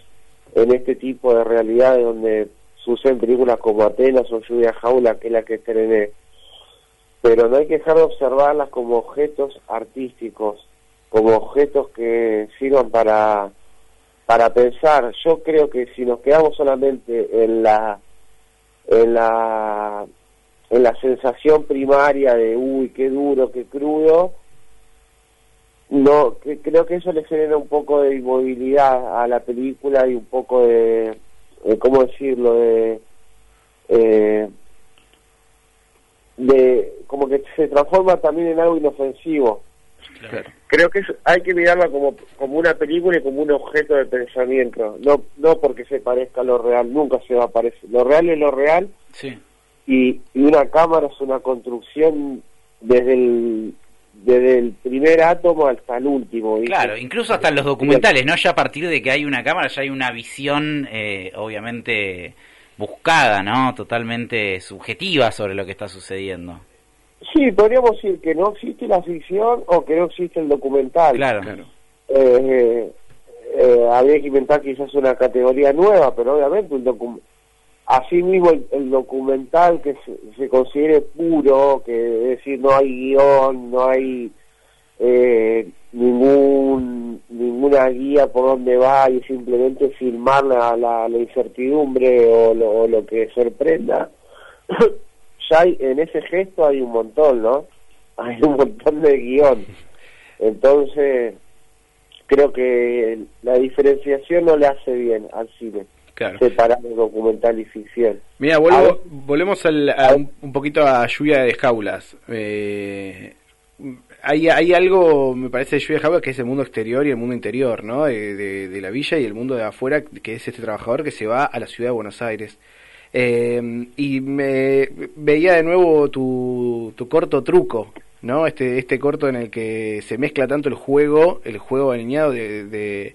en 0.54 0.74
este 0.74 0.96
tipo 0.96 1.34
de 1.34 1.44
realidades 1.44 2.04
donde 2.04 2.48
suceden 2.76 3.18
películas 3.18 3.58
como 3.58 3.82
Atenas 3.82 4.30
o 4.32 4.40
Lluvia 4.40 4.72
Jaula, 4.72 5.18
que 5.18 5.28
es 5.28 5.32
la 5.32 5.42
que 5.42 5.54
estrené. 5.54 6.10
Pero 7.22 7.48
no 7.48 7.58
hay 7.58 7.66
que 7.66 7.78
dejar 7.78 7.96
de 7.96 8.02
observarlas 8.02 8.70
como 8.70 8.96
objetos 8.96 9.60
artísticos, 9.68 10.66
como 11.10 11.36
objetos 11.36 11.90
que 11.90 12.48
sirvan 12.58 12.90
para, 12.90 13.50
para 14.24 14.52
pensar. 14.54 15.12
Yo 15.24 15.42
creo 15.42 15.68
que 15.68 15.86
si 15.94 16.04
nos 16.04 16.20
quedamos 16.20 16.56
solamente 16.56 17.44
en 17.44 17.62
la, 17.62 18.00
en 18.86 19.14
la 19.14 19.89
en 20.70 20.84
la 20.84 20.94
sensación 21.00 21.64
primaria 21.64 22.34
de 22.34 22.56
uy, 22.56 22.90
qué 22.90 23.10
duro, 23.10 23.50
qué 23.50 23.64
crudo, 23.64 24.32
no, 25.90 26.38
que, 26.38 26.58
creo 26.60 26.86
que 26.86 26.94
eso 26.94 27.12
le 27.12 27.24
genera 27.24 27.56
un 27.56 27.66
poco 27.66 28.02
de 28.02 28.14
inmovilidad 28.14 29.20
a 29.20 29.26
la 29.26 29.40
película 29.40 30.06
y 30.06 30.14
un 30.14 30.24
poco 30.24 30.64
de, 30.64 31.18
¿cómo 31.80 32.04
decirlo?, 32.04 32.54
de, 32.54 33.00
eh, 33.88 34.48
de, 36.36 36.92
como 37.08 37.28
que 37.28 37.42
se 37.56 37.66
transforma 37.66 38.16
también 38.18 38.48
en 38.48 38.60
algo 38.60 38.76
inofensivo. 38.76 39.64
Creo 40.68 40.88
que 40.90 41.02
hay 41.24 41.42
que 41.42 41.54
mirarla 41.54 41.88
como, 41.88 42.14
como 42.38 42.58
una 42.58 42.74
película 42.74 43.18
y 43.18 43.22
como 43.22 43.42
un 43.42 43.50
objeto 43.50 43.96
de 43.96 44.06
pensamiento, 44.06 44.96
no, 45.00 45.24
no 45.38 45.58
porque 45.58 45.84
se 45.86 45.98
parezca 45.98 46.42
a 46.42 46.44
lo 46.44 46.58
real, 46.58 46.92
nunca 46.92 47.18
se 47.26 47.34
va 47.34 47.46
a 47.46 47.48
parecer. 47.48 47.90
Lo 47.90 48.04
real 48.04 48.30
es 48.30 48.38
lo 48.38 48.52
real. 48.52 48.88
Sí 49.12 49.36
y, 49.87 50.20
una 50.34 50.66
cámara 50.66 51.06
es 51.06 51.20
una 51.20 51.40
construcción 51.40 52.42
desde 52.80 53.12
el 53.14 53.75
desde 54.12 54.58
el 54.58 54.72
primer 54.82 55.22
átomo 55.22 55.66
hasta 55.66 55.96
el 55.96 56.06
último. 56.06 56.58
Claro, 56.66 56.96
incluso 56.96 57.32
hasta 57.32 57.50
los 57.50 57.64
documentales, 57.64 58.26
¿no? 58.26 58.37
Ya 58.37 58.50
a 58.50 58.54
partir 58.54 58.87
de 58.87 59.00
que 59.00 59.10
hay 59.10 59.25
una 59.25 59.42
cámara, 59.42 59.68
ya 59.68 59.82
hay 59.82 59.88
una 59.88 60.10
visión, 60.10 60.87
eh, 60.92 61.32
obviamente, 61.37 62.34
buscada, 62.76 63.42
¿no? 63.42 63.75
Totalmente 63.75 64.60
subjetiva 64.60 65.30
sobre 65.30 65.54
lo 65.54 65.64
que 65.64 65.72
está 65.72 65.88
sucediendo. 65.88 66.60
Sí, 67.32 67.50
podríamos 67.52 67.92
decir 67.92 68.20
que 68.20 68.34
no 68.34 68.50
existe 68.52 68.87
la 68.87 69.02
ficción 69.02 69.62
o 69.66 69.84
que 69.84 69.96
no 69.96 70.06
existe 70.06 70.40
el 70.40 70.49
documental. 70.49 71.16
Claro. 71.16 71.40
claro. 71.40 71.64
Eh, 72.08 72.90
eh, 73.56 73.88
habría 73.90 74.20
que 74.20 74.28
inventar 74.28 74.60
quizás 74.62 74.92
una 74.94 75.14
categoría 75.14 75.72
nueva, 75.72 76.14
pero 76.14 76.37
obviamente 76.37 76.75
un 76.75 76.84
documental 76.84 77.29
Asimismo, 77.90 78.50
el, 78.50 78.66
el 78.70 78.88
documental 78.88 79.82
que 79.82 79.97
se, 80.37 80.49
considere 80.49 81.00
puro, 81.00 81.82
que 81.85 82.32
es 82.32 82.38
decir, 82.38 82.61
no 82.61 82.70
hay 82.70 82.87
guion, 82.87 83.73
no 83.73 83.88
hay 83.88 84.30
eh, 85.00 85.68
ningún 85.90 87.20
ninguna 87.28 87.88
guía 87.88 88.28
por 88.28 88.47
dónde 88.47 88.76
va 88.76 89.11
y 89.11 89.20
simplemente 89.23 89.90
filmar 89.99 90.44
la, 90.44 90.76
la, 90.76 91.09
incertidumbre 91.09 92.32
o 92.32 92.54
lo, 92.54 92.87
lo, 92.87 93.04
que 93.06 93.28
sorprenda, 93.30 94.09
ya 95.50 95.61
hay, 95.61 95.76
en 95.80 95.99
ese 95.99 96.23
gesto 96.23 96.64
hay 96.64 96.80
un 96.82 96.92
montón, 96.92 97.42
¿no? 97.42 97.64
Hay 98.18 98.38
un 98.40 98.54
montón 98.54 99.02
de 99.02 99.16
guion. 99.16 99.66
Entonces, 100.38 101.35
creo 102.26 102.52
que 102.52 103.18
la 103.42 103.54
diferenciación 103.54 104.44
no 104.44 104.56
le 104.56 104.68
hace 104.68 104.92
bien 104.92 105.26
al 105.32 105.49
cine 105.59 105.87
separar 106.38 106.80
documental 106.82 107.58
y 107.58 107.64
ficción. 107.64 108.20
Mira, 108.38 108.58
volvemos 108.58 109.64
al, 109.66 110.28
un, 110.42 110.52
poquito 110.52 110.86
a 110.86 111.06
Lluvia 111.06 111.42
de 111.42 111.54
Jaulas. 111.54 112.16
Eh, 112.28 113.34
hay, 114.22 114.48
hay 114.48 114.74
algo, 114.74 115.34
me 115.34 115.48
parece, 115.48 115.76
de 115.76 115.80
Lluvia 115.80 115.96
de 115.96 116.02
Jaulas 116.02 116.22
que 116.22 116.30
es 116.30 116.38
el 116.38 116.44
mundo 116.44 116.62
exterior 116.62 117.06
y 117.06 117.10
el 117.10 117.16
mundo 117.16 117.34
interior, 117.34 117.84
¿no? 117.84 118.04
De, 118.04 118.78
la 118.80 118.90
villa 118.90 119.18
y 119.18 119.24
el 119.24 119.34
mundo 119.34 119.54
de 119.54 119.64
afuera, 119.64 120.02
que 120.02 120.34
es 120.34 120.46
este 120.46 120.62
trabajador 120.62 121.04
que 121.04 121.10
se 121.10 121.26
va 121.26 121.44
a 121.44 121.58
la 121.58 121.66
ciudad 121.66 121.88
de 121.90 121.94
Buenos 121.94 122.20
Aires. 122.22 122.58
Eh, 123.12 123.86
y 123.96 124.20
me 124.20 124.88
veía 125.16 125.54
de 125.54 125.62
nuevo 125.62 126.08
tu, 126.10 126.92
tu 126.96 127.08
corto 127.08 127.42
truco, 127.42 127.92
¿no? 128.22 128.46
Este, 128.46 128.78
este 128.78 128.98
corto 128.98 129.28
en 129.28 129.36
el 129.36 129.50
que 129.50 130.00
se 130.02 130.16
mezcla 130.18 130.46
tanto 130.46 130.68
el 130.68 130.76
juego, 130.76 131.40
el 131.44 131.58
juego 131.58 131.90
alineado 131.90 132.30
de 132.32 133.14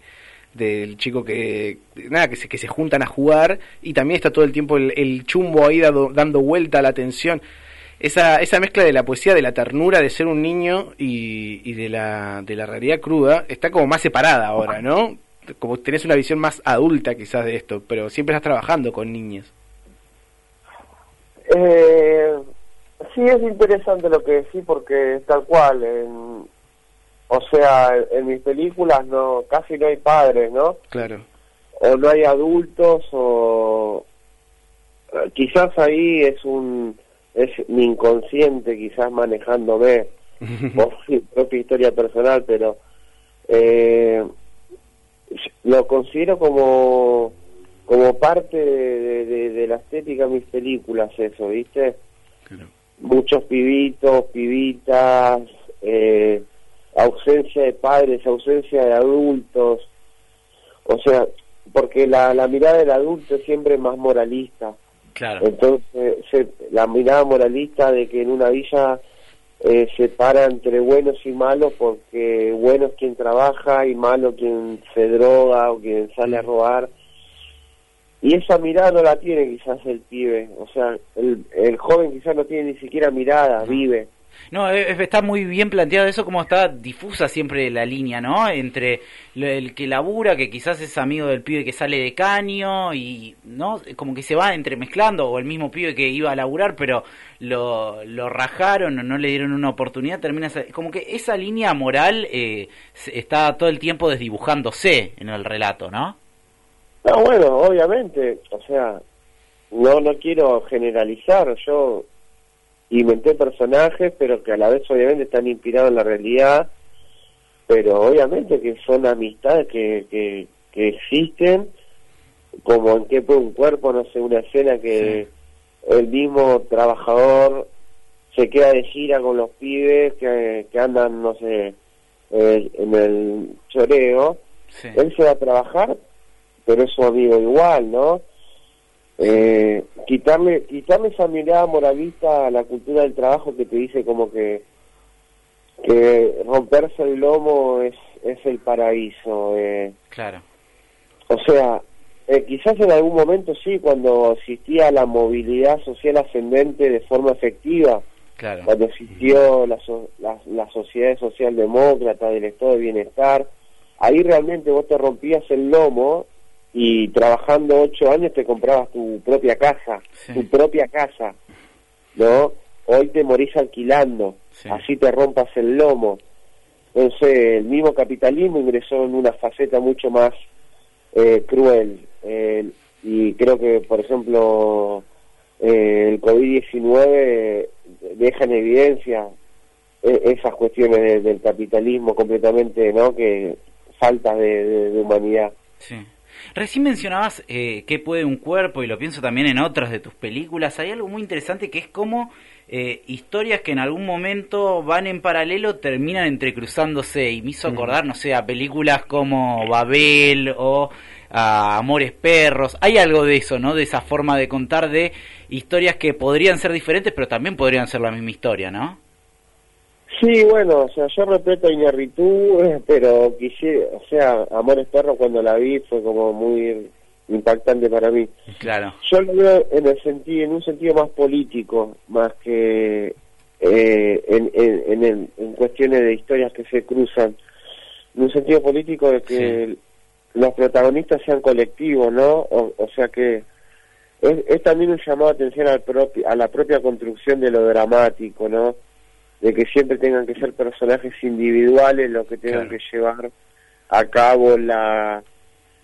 del 0.55 0.97
chico 0.97 1.24
que 1.24 1.77
nada 2.09 2.29
que 2.29 2.38
se, 2.38 2.47
que 2.47 2.57
se 2.57 2.67
juntan 2.67 3.03
a 3.03 3.05
jugar 3.05 3.59
y 3.81 3.93
también 3.93 4.15
está 4.15 4.31
todo 4.31 4.45
el 4.45 4.53
tiempo 4.53 4.77
el, 4.77 5.25
chumbo 5.25 5.67
ahí 5.67 5.81
dando 5.81 6.39
vuelta 6.41 6.79
a 6.79 6.81
la 6.81 6.89
atención. 6.89 7.41
Esa, 8.00 8.41
esa 8.41 8.59
mezcla 8.59 8.83
de 8.83 8.93
la 8.93 9.03
poesía 9.03 9.33
de 9.33 9.41
la 9.41 9.53
ternura 9.53 10.01
de 10.01 10.09
ser 10.09 10.27
un 10.27 10.41
niño 10.41 10.93
y, 10.97 11.62
y 11.69 11.74
de 11.74 11.89
la 11.89 12.41
de 12.41 12.55
la 12.55 12.65
realidad 12.65 13.00
cruda 13.00 13.45
está 13.47 13.71
como 13.71 13.88
más 13.88 14.01
separada 14.01 14.47
ahora 14.47 14.81
no 14.81 15.17
como 15.59 15.77
tenés 15.77 16.03
una 16.03 16.15
visión 16.15 16.38
más 16.38 16.62
adulta 16.65 17.15
quizás 17.15 17.45
de 17.45 17.55
esto 17.55 17.81
pero 17.88 18.09
siempre 18.09 18.35
estás 18.35 18.43
trabajando 18.43 18.91
con 18.91 19.13
niños. 19.13 19.51
Eh, 21.55 22.35
sí 23.13 23.21
es 23.21 23.41
interesante 23.41 24.09
lo 24.09 24.24
que 24.24 24.31
decís 24.33 24.63
porque 24.65 25.21
tal 25.25 25.45
cual 25.45 26.47
o 27.27 27.39
sea, 27.51 27.91
en 28.12 28.27
mis 28.27 28.41
películas 28.41 29.05
no 29.05 29.44
casi 29.50 29.77
no 29.77 29.88
hay 29.88 29.98
padres, 29.98 30.51
¿no? 30.51 30.77
Claro. 30.89 31.22
O 31.82 31.98
no 31.98 32.10
hay 32.10 32.24
adultos 32.24 33.05
o 33.12 34.05
quizás 35.34 35.77
ahí 35.77 36.22
es 36.22 36.44
un 36.46 36.98
es 37.34 37.50
mi 37.67 37.84
inconsciente 37.84 38.77
quizás 38.77 39.12
manejándome 39.12 40.08
por 40.75 40.94
mi 41.08 41.20
propia 41.20 41.60
historia 41.60 41.91
personal, 41.91 42.44
pero 42.46 42.77
eh, 43.48 44.24
lo 45.63 45.88
considero 45.88 46.38
como 46.38 47.34
como 47.86 48.17
parte 48.17 48.58
de, 48.58 49.25
de, 49.51 49.67
la 49.67 49.75
estética 49.75 50.25
de 50.25 50.36
mis 50.36 50.44
películas 50.46 51.12
eso, 51.17 51.50
¿viste? 51.50 51.96
Claro. 52.46 52.67
Muchos 53.00 53.44
pibitos, 53.44 54.25
pibitas, 54.34 55.41
eh, 55.84 56.41
ausencia 57.38 57.63
de 57.63 57.74
padres, 57.74 58.25
ausencia 58.25 58.86
de 58.86 58.94
adultos, 58.94 59.88
o 60.86 60.98
sea, 61.00 61.27
porque 61.74 62.08
la, 62.08 62.34
la 62.34 62.48
mirada 62.48 62.77
del 62.77 62.92
adulto 62.92 63.36
es 63.36 63.44
siempre 63.44 63.77
más 63.77 63.98
moralista, 63.98 64.74
Claro. 65.13 65.46
Entonces, 65.48 66.18
se- 66.30 66.50
la 66.72 66.88
mirada 66.88 67.24
moralista 67.24 67.89
de 67.89 68.10
que 68.10 68.22
en 68.22 68.30
una 68.32 68.50
villa 68.50 69.00
eh, 69.62 69.88
se 69.96 70.10
para 70.10 70.44
entre 70.44 70.82
buenos 70.82 71.15
y 71.25 71.30
malos 71.32 71.72
porque 71.77 72.51
bueno 72.51 72.88
es 72.88 72.94
quien 72.98 73.15
trabaja 73.15 73.88
y 73.88 73.96
malo 73.96 74.36
quien 74.36 74.84
se 74.94 75.08
droga 75.08 75.72
o 75.72 75.80
quien 75.80 76.12
sale 76.15 76.36
a 76.36 76.42
robar. 76.42 76.89
Y 78.22 78.36
esa 78.36 78.58
mirada 78.58 78.92
no 78.92 79.04
la 79.04 79.15
tiene 79.18 79.48
quizás 79.56 79.80
el 79.86 80.01
pibe, 80.01 80.50
o 80.60 80.68
sea, 80.74 80.98
el, 81.15 81.46
el 81.56 81.77
joven 81.77 82.12
quizás 82.12 82.36
no 82.36 82.44
tiene 82.44 82.74
ni 82.74 82.80
siquiera 82.80 83.10
mirada, 83.10 83.63
vive. 83.63 84.10
No, 84.51 84.70
eh, 84.70 84.92
eh, 84.92 84.96
está 85.00 85.22
muy 85.22 85.46
bien 85.46 85.70
planteado 85.70 86.08
eso, 86.08 86.25
como 86.25 86.42
está 86.42 86.68
difusa 86.68 87.27
siempre 87.27 87.70
la 87.70 87.86
línea, 87.86 88.22
¿no? 88.22 88.48
Entre 88.50 89.01
el 89.36 89.74
que 89.74 89.88
labura, 89.88 90.36
que 90.36 90.50
quizás 90.50 90.80
es 90.82 90.98
amigo 90.98 91.27
del 91.27 91.42
pibe 91.42 91.65
que 91.65 91.72
sale 91.72 91.98
de 91.98 92.13
caño, 92.13 92.94
y, 92.94 93.36
¿no? 93.44 93.82
Como 93.96 94.13
que 94.13 94.22
se 94.22 94.36
va 94.36 94.54
entremezclando, 94.54 95.30
o 95.30 95.39
el 95.39 95.46
mismo 95.46 95.72
pibe 95.72 95.96
que 95.96 96.08
iba 96.08 96.32
a 96.32 96.36
laburar, 96.36 96.75
pero 96.75 97.04
lo, 97.39 98.04
lo 98.06 98.30
rajaron 98.30 99.00
o 99.00 99.04
no 99.04 99.18
le 99.18 99.30
dieron 99.30 99.54
una 99.54 99.70
oportunidad, 99.70 100.20
termina... 100.20 100.50
Como 100.72 100.92
que 100.92 101.06
esa 101.10 101.36
línea 101.38 101.74
moral 101.74 102.27
eh, 102.32 102.70
está 103.12 103.58
todo 103.58 103.70
el 103.70 103.80
tiempo 103.80 104.10
desdibujándose 104.10 105.13
en 105.18 105.30
el 105.30 105.44
relato, 105.44 105.89
¿no? 105.89 106.18
No, 107.04 107.24
bueno, 107.24 107.58
obviamente, 107.58 108.39
o 108.50 108.60
sea, 108.63 109.00
no 109.72 110.00
no 110.00 110.13
quiero 110.15 110.62
generalizar, 110.62 111.56
yo 111.65 112.04
inventé 112.89 113.36
personajes, 113.36 114.13
pero 114.18 114.44
que 114.44 114.54
a 114.54 114.58
la 114.58 114.70
vez 114.70 114.89
obviamente 114.89 115.24
están 115.24 115.48
inspirados 115.48 115.89
en 115.89 115.96
la 115.96 116.04
realidad, 116.04 116.70
pero 117.68 118.00
obviamente 118.01 118.60
que 118.62 118.75
son 118.86 119.06
amistades 119.06 119.68
que, 119.68 120.06
que, 120.10 120.48
que 120.72 120.89
existen, 120.89 121.70
como 122.63 122.92
en 122.98 123.06
qué 123.06 123.22
puede 123.22 123.39
un 123.39 123.54
cuerpo, 123.54 123.92
no 123.92 124.06
sé, 124.12 124.20
una 124.20 124.39
escena 124.39 124.77
que 124.77 125.27
el 125.89 126.08
mismo 126.08 126.62
trabajador 126.70 127.68
se 128.36 128.50
queda 128.50 128.72
de 128.74 128.84
gira 128.84 129.20
con 129.20 129.38
los 129.38 129.50
pibes 129.51 130.13
que, 130.15 130.68
que 130.72 130.80
andan, 130.80 131.22
no 131.22 131.36
sé, 131.36 131.74
eh, 132.32 132.70
en 132.74 132.94
el 132.96 133.50
choreo, 133.70 134.38
Sí. 134.68 134.89
él 134.96 135.13
se 135.15 135.24
va 135.24 135.32
a 135.32 135.39
trabajar, 135.39 135.96
pero 136.65 136.84
es 136.84 136.92
su 136.92 137.04
amigo 137.04 137.39
igual, 137.39 137.92
¿no? 137.92 138.22
Eh, 139.17 139.84
quitarle, 140.07 140.63
quitarle 140.65 141.07
esa 141.10 141.27
mirada 141.27 141.65
moralista 141.67 142.48
a 142.48 142.51
la 142.51 142.63
cultura 142.65 143.03
del 143.03 143.13
trabajo 143.15 143.55
que 143.55 143.65
te 143.65 143.75
dice 143.77 144.03
como 144.03 144.29
que 144.31 144.63
que 145.84 146.41
romperse 146.45 147.03
el 147.03 147.15
lomo 147.19 147.81
es, 147.81 147.95
es 148.24 148.38
el 148.45 148.60
paraíso. 148.60 149.57
Eh. 149.57 149.93
Claro. 150.10 150.41
O 151.27 151.38
sea, 151.45 151.81
eh, 152.27 152.43
quizás 152.48 152.79
en 152.79 152.91
algún 152.91 153.15
momento 153.15 153.53
sí, 153.63 153.79
cuando 153.79 154.34
existía 154.34 154.91
la 154.91 155.05
movilidad 155.05 155.79
social 155.84 156.17
ascendente 156.17 156.89
de 156.89 157.00
forma 157.01 157.31
efectiva, 157.31 158.01
Claro. 158.38 158.63
cuando 158.65 158.86
existió 158.86 159.65
la, 159.65 159.79
so- 159.79 160.10
la, 160.19 160.38
la 160.45 160.69
sociedad 160.72 161.17
socialdemócrata 161.19 162.29
del 162.29 162.45
estado 162.45 162.74
de 162.74 162.79
bienestar, 162.79 163.48
ahí 164.00 164.17
realmente 164.24 164.72
vos 164.72 164.88
te 164.88 164.98
rompías 164.98 165.43
el 165.50 165.69
lomo 165.69 166.25
y 166.77 167.08
trabajando 167.08 167.84
ocho 167.84 168.12
años 168.12 168.34
te 168.34 168.44
comprabas 168.44 168.91
tu 168.91 169.22
propia 169.22 169.55
casa, 169.55 170.01
Sí. 170.12 170.34
tu 170.34 170.46
propia 170.48 170.88
casa, 170.89 171.34
¿no? 172.15 172.51
Hoy 172.88 173.08
te 173.08 173.24
morís 173.24 173.55
alquilando, 173.55 174.36
Sí. 174.51 174.67
así 174.70 174.98
te 174.98 175.10
rompas 175.10 175.48
el 175.55 175.77
lomo. 175.77 176.17
Entonces 176.94 177.29
el 177.60 177.63
mismo 177.63 177.94
capitalismo 177.94 178.60
ingresó 178.60 179.05
en 179.05 179.15
una 179.15 179.32
faceta 179.34 179.79
mucho 179.79 180.10
más 180.10 180.32
eh, 181.13 181.44
cruel 181.48 182.01
eh, 182.24 182.70
y 183.03 183.34
creo 183.36 183.58
que, 183.58 183.79
por 183.79 184.01
ejemplo, 184.01 185.01
eh, 185.62 186.10
el 186.12 186.20
COVID-19 186.22 187.70
deja 188.15 188.44
en 188.44 188.51
evidencia 188.51 189.27
eh, 190.03 190.22
esas 190.38 190.53
cuestiones 190.55 191.00
de- 191.00 191.22
del 191.22 191.39
capitalismo 191.41 192.13
completamente, 192.15 192.91
¿no? 192.91 193.15
Que 193.15 193.55
falta 193.98 194.36
de, 194.36 194.65
de- 194.65 194.89
de 194.91 195.01
humanidad. 195.01 195.53
Sí. 195.77 195.96
Recién 196.54 196.84
mencionabas 196.84 197.43
eh, 197.48 197.84
qué 197.88 198.00
puede 198.00 198.26
un 198.26 198.38
cuerpo, 198.38 198.84
y 198.84 198.88
lo 198.88 198.98
pienso 198.98 199.21
también 199.21 199.48
en 199.48 199.60
otras 199.60 199.91
de 199.91 200.00
tus 200.00 200.13
películas. 200.13 200.80
Hay 200.80 200.91
algo 200.91 201.08
muy 201.08 201.21
interesante 201.21 201.69
que 201.69 201.80
es 201.80 201.88
como 201.88 202.32
eh, 202.67 203.04
historias 203.08 203.62
que 203.62 203.71
en 203.71 203.80
algún 203.80 204.06
momento 204.06 204.82
van 204.84 205.08
en 205.08 205.21
paralelo 205.21 205.78
terminan 205.78 206.26
entrecruzándose. 206.26 207.32
Y 207.32 207.41
me 207.41 207.52
hizo 207.52 207.67
acordar, 207.67 208.06
no 208.06 208.15
sé, 208.15 208.34
a 208.34 208.45
películas 208.45 209.06
como 209.06 209.67
Babel 209.67 210.54
o 210.58 210.89
a 211.30 211.78
Amores 211.78 212.12
Perros. 212.12 212.78
Hay 212.82 212.98
algo 212.98 213.26
de 213.26 213.38
eso, 213.38 213.60
¿no? 213.60 213.76
De 213.76 213.84
esa 213.84 214.02
forma 214.02 214.38
de 214.38 214.48
contar 214.48 214.89
de 214.89 215.13
historias 215.50 215.95
que 215.98 216.13
podrían 216.13 216.58
ser 216.58 216.71
diferentes, 216.71 217.13
pero 217.13 217.28
también 217.28 217.56
podrían 217.56 217.88
ser 217.88 218.02
la 218.02 218.12
misma 218.12 218.32
historia, 218.32 218.71
¿no? 218.71 219.05
Sí, 220.21 220.43
bueno, 220.45 220.84
o 220.84 220.89
sea, 220.89 221.08
yo 221.15 221.25
respeto 221.25 221.67
a 221.67 221.71
Iñarritu, 221.73 222.58
pero 222.88 223.36
quisiera, 223.38 223.86
o 223.93 224.01
sea, 224.10 224.47
Amores 224.51 224.88
Perros 224.88 225.17
cuando 225.17 225.41
la 225.41 225.56
vi 225.56 225.80
fue 225.80 226.01
como 226.04 226.32
muy 226.34 226.89
impactante 227.28 227.89
para 227.89 228.12
mí. 228.12 228.28
Claro. 228.60 228.93
Yo 229.12 229.21
lo 229.21 229.34
veo 229.34 229.67
en 229.71 229.88
el 229.88 230.01
sentido, 230.01 230.43
en 230.45 230.51
un 230.54 230.63
sentido 230.63 230.93
más 230.93 231.10
político, 231.10 231.95
más 232.08 232.34
que 232.43 233.15
eh, 233.60 234.23
en, 234.28 234.51
en, 234.54 234.84
en, 234.88 235.04
el- 235.04 235.30
en 235.38 235.54
cuestiones 235.54 236.01
de 236.01 236.13
historias 236.13 236.54
que 236.54 236.63
se 236.65 236.84
cruzan. 236.86 237.36
En 238.15 238.23
un 238.23 238.32
sentido 238.32 238.62
político 238.62 239.10
de 239.12 239.21
que 239.21 239.75
los 240.36 240.54
protagonistas 240.54 241.21
sean 241.25 241.41
colectivos, 241.41 242.12
¿no? 242.13 242.32
O, 242.49 242.73
o 242.78 242.88
sea 242.95 243.08
que 243.08 243.43
es, 244.21 244.36
es 244.47 244.63
también 244.63 244.91
un 244.91 245.01
llamado 245.06 245.34
de 245.34 245.36
atención 245.45 245.67
al 245.67 245.84
propi- 245.84 246.25
a 246.25 246.36
la 246.36 246.47
propia 246.47 246.80
construcción 246.82 247.39
de 247.41 247.51
lo 247.51 247.65
dramático, 247.67 248.47
¿no? 248.47 248.75
De 249.41 249.54
que 249.54 249.65
siempre 249.65 249.98
tengan 249.98 250.26
que 250.26 250.36
ser 250.36 250.54
personajes 250.54 251.13
individuales 251.21 252.10
los 252.10 252.26
que 252.28 252.38
tengan 252.38 252.67
Claro. 252.67 252.78
que 252.78 252.98
llevar 252.98 253.32
a 253.89 254.06
cabo 254.06 254.58
la 254.58 255.24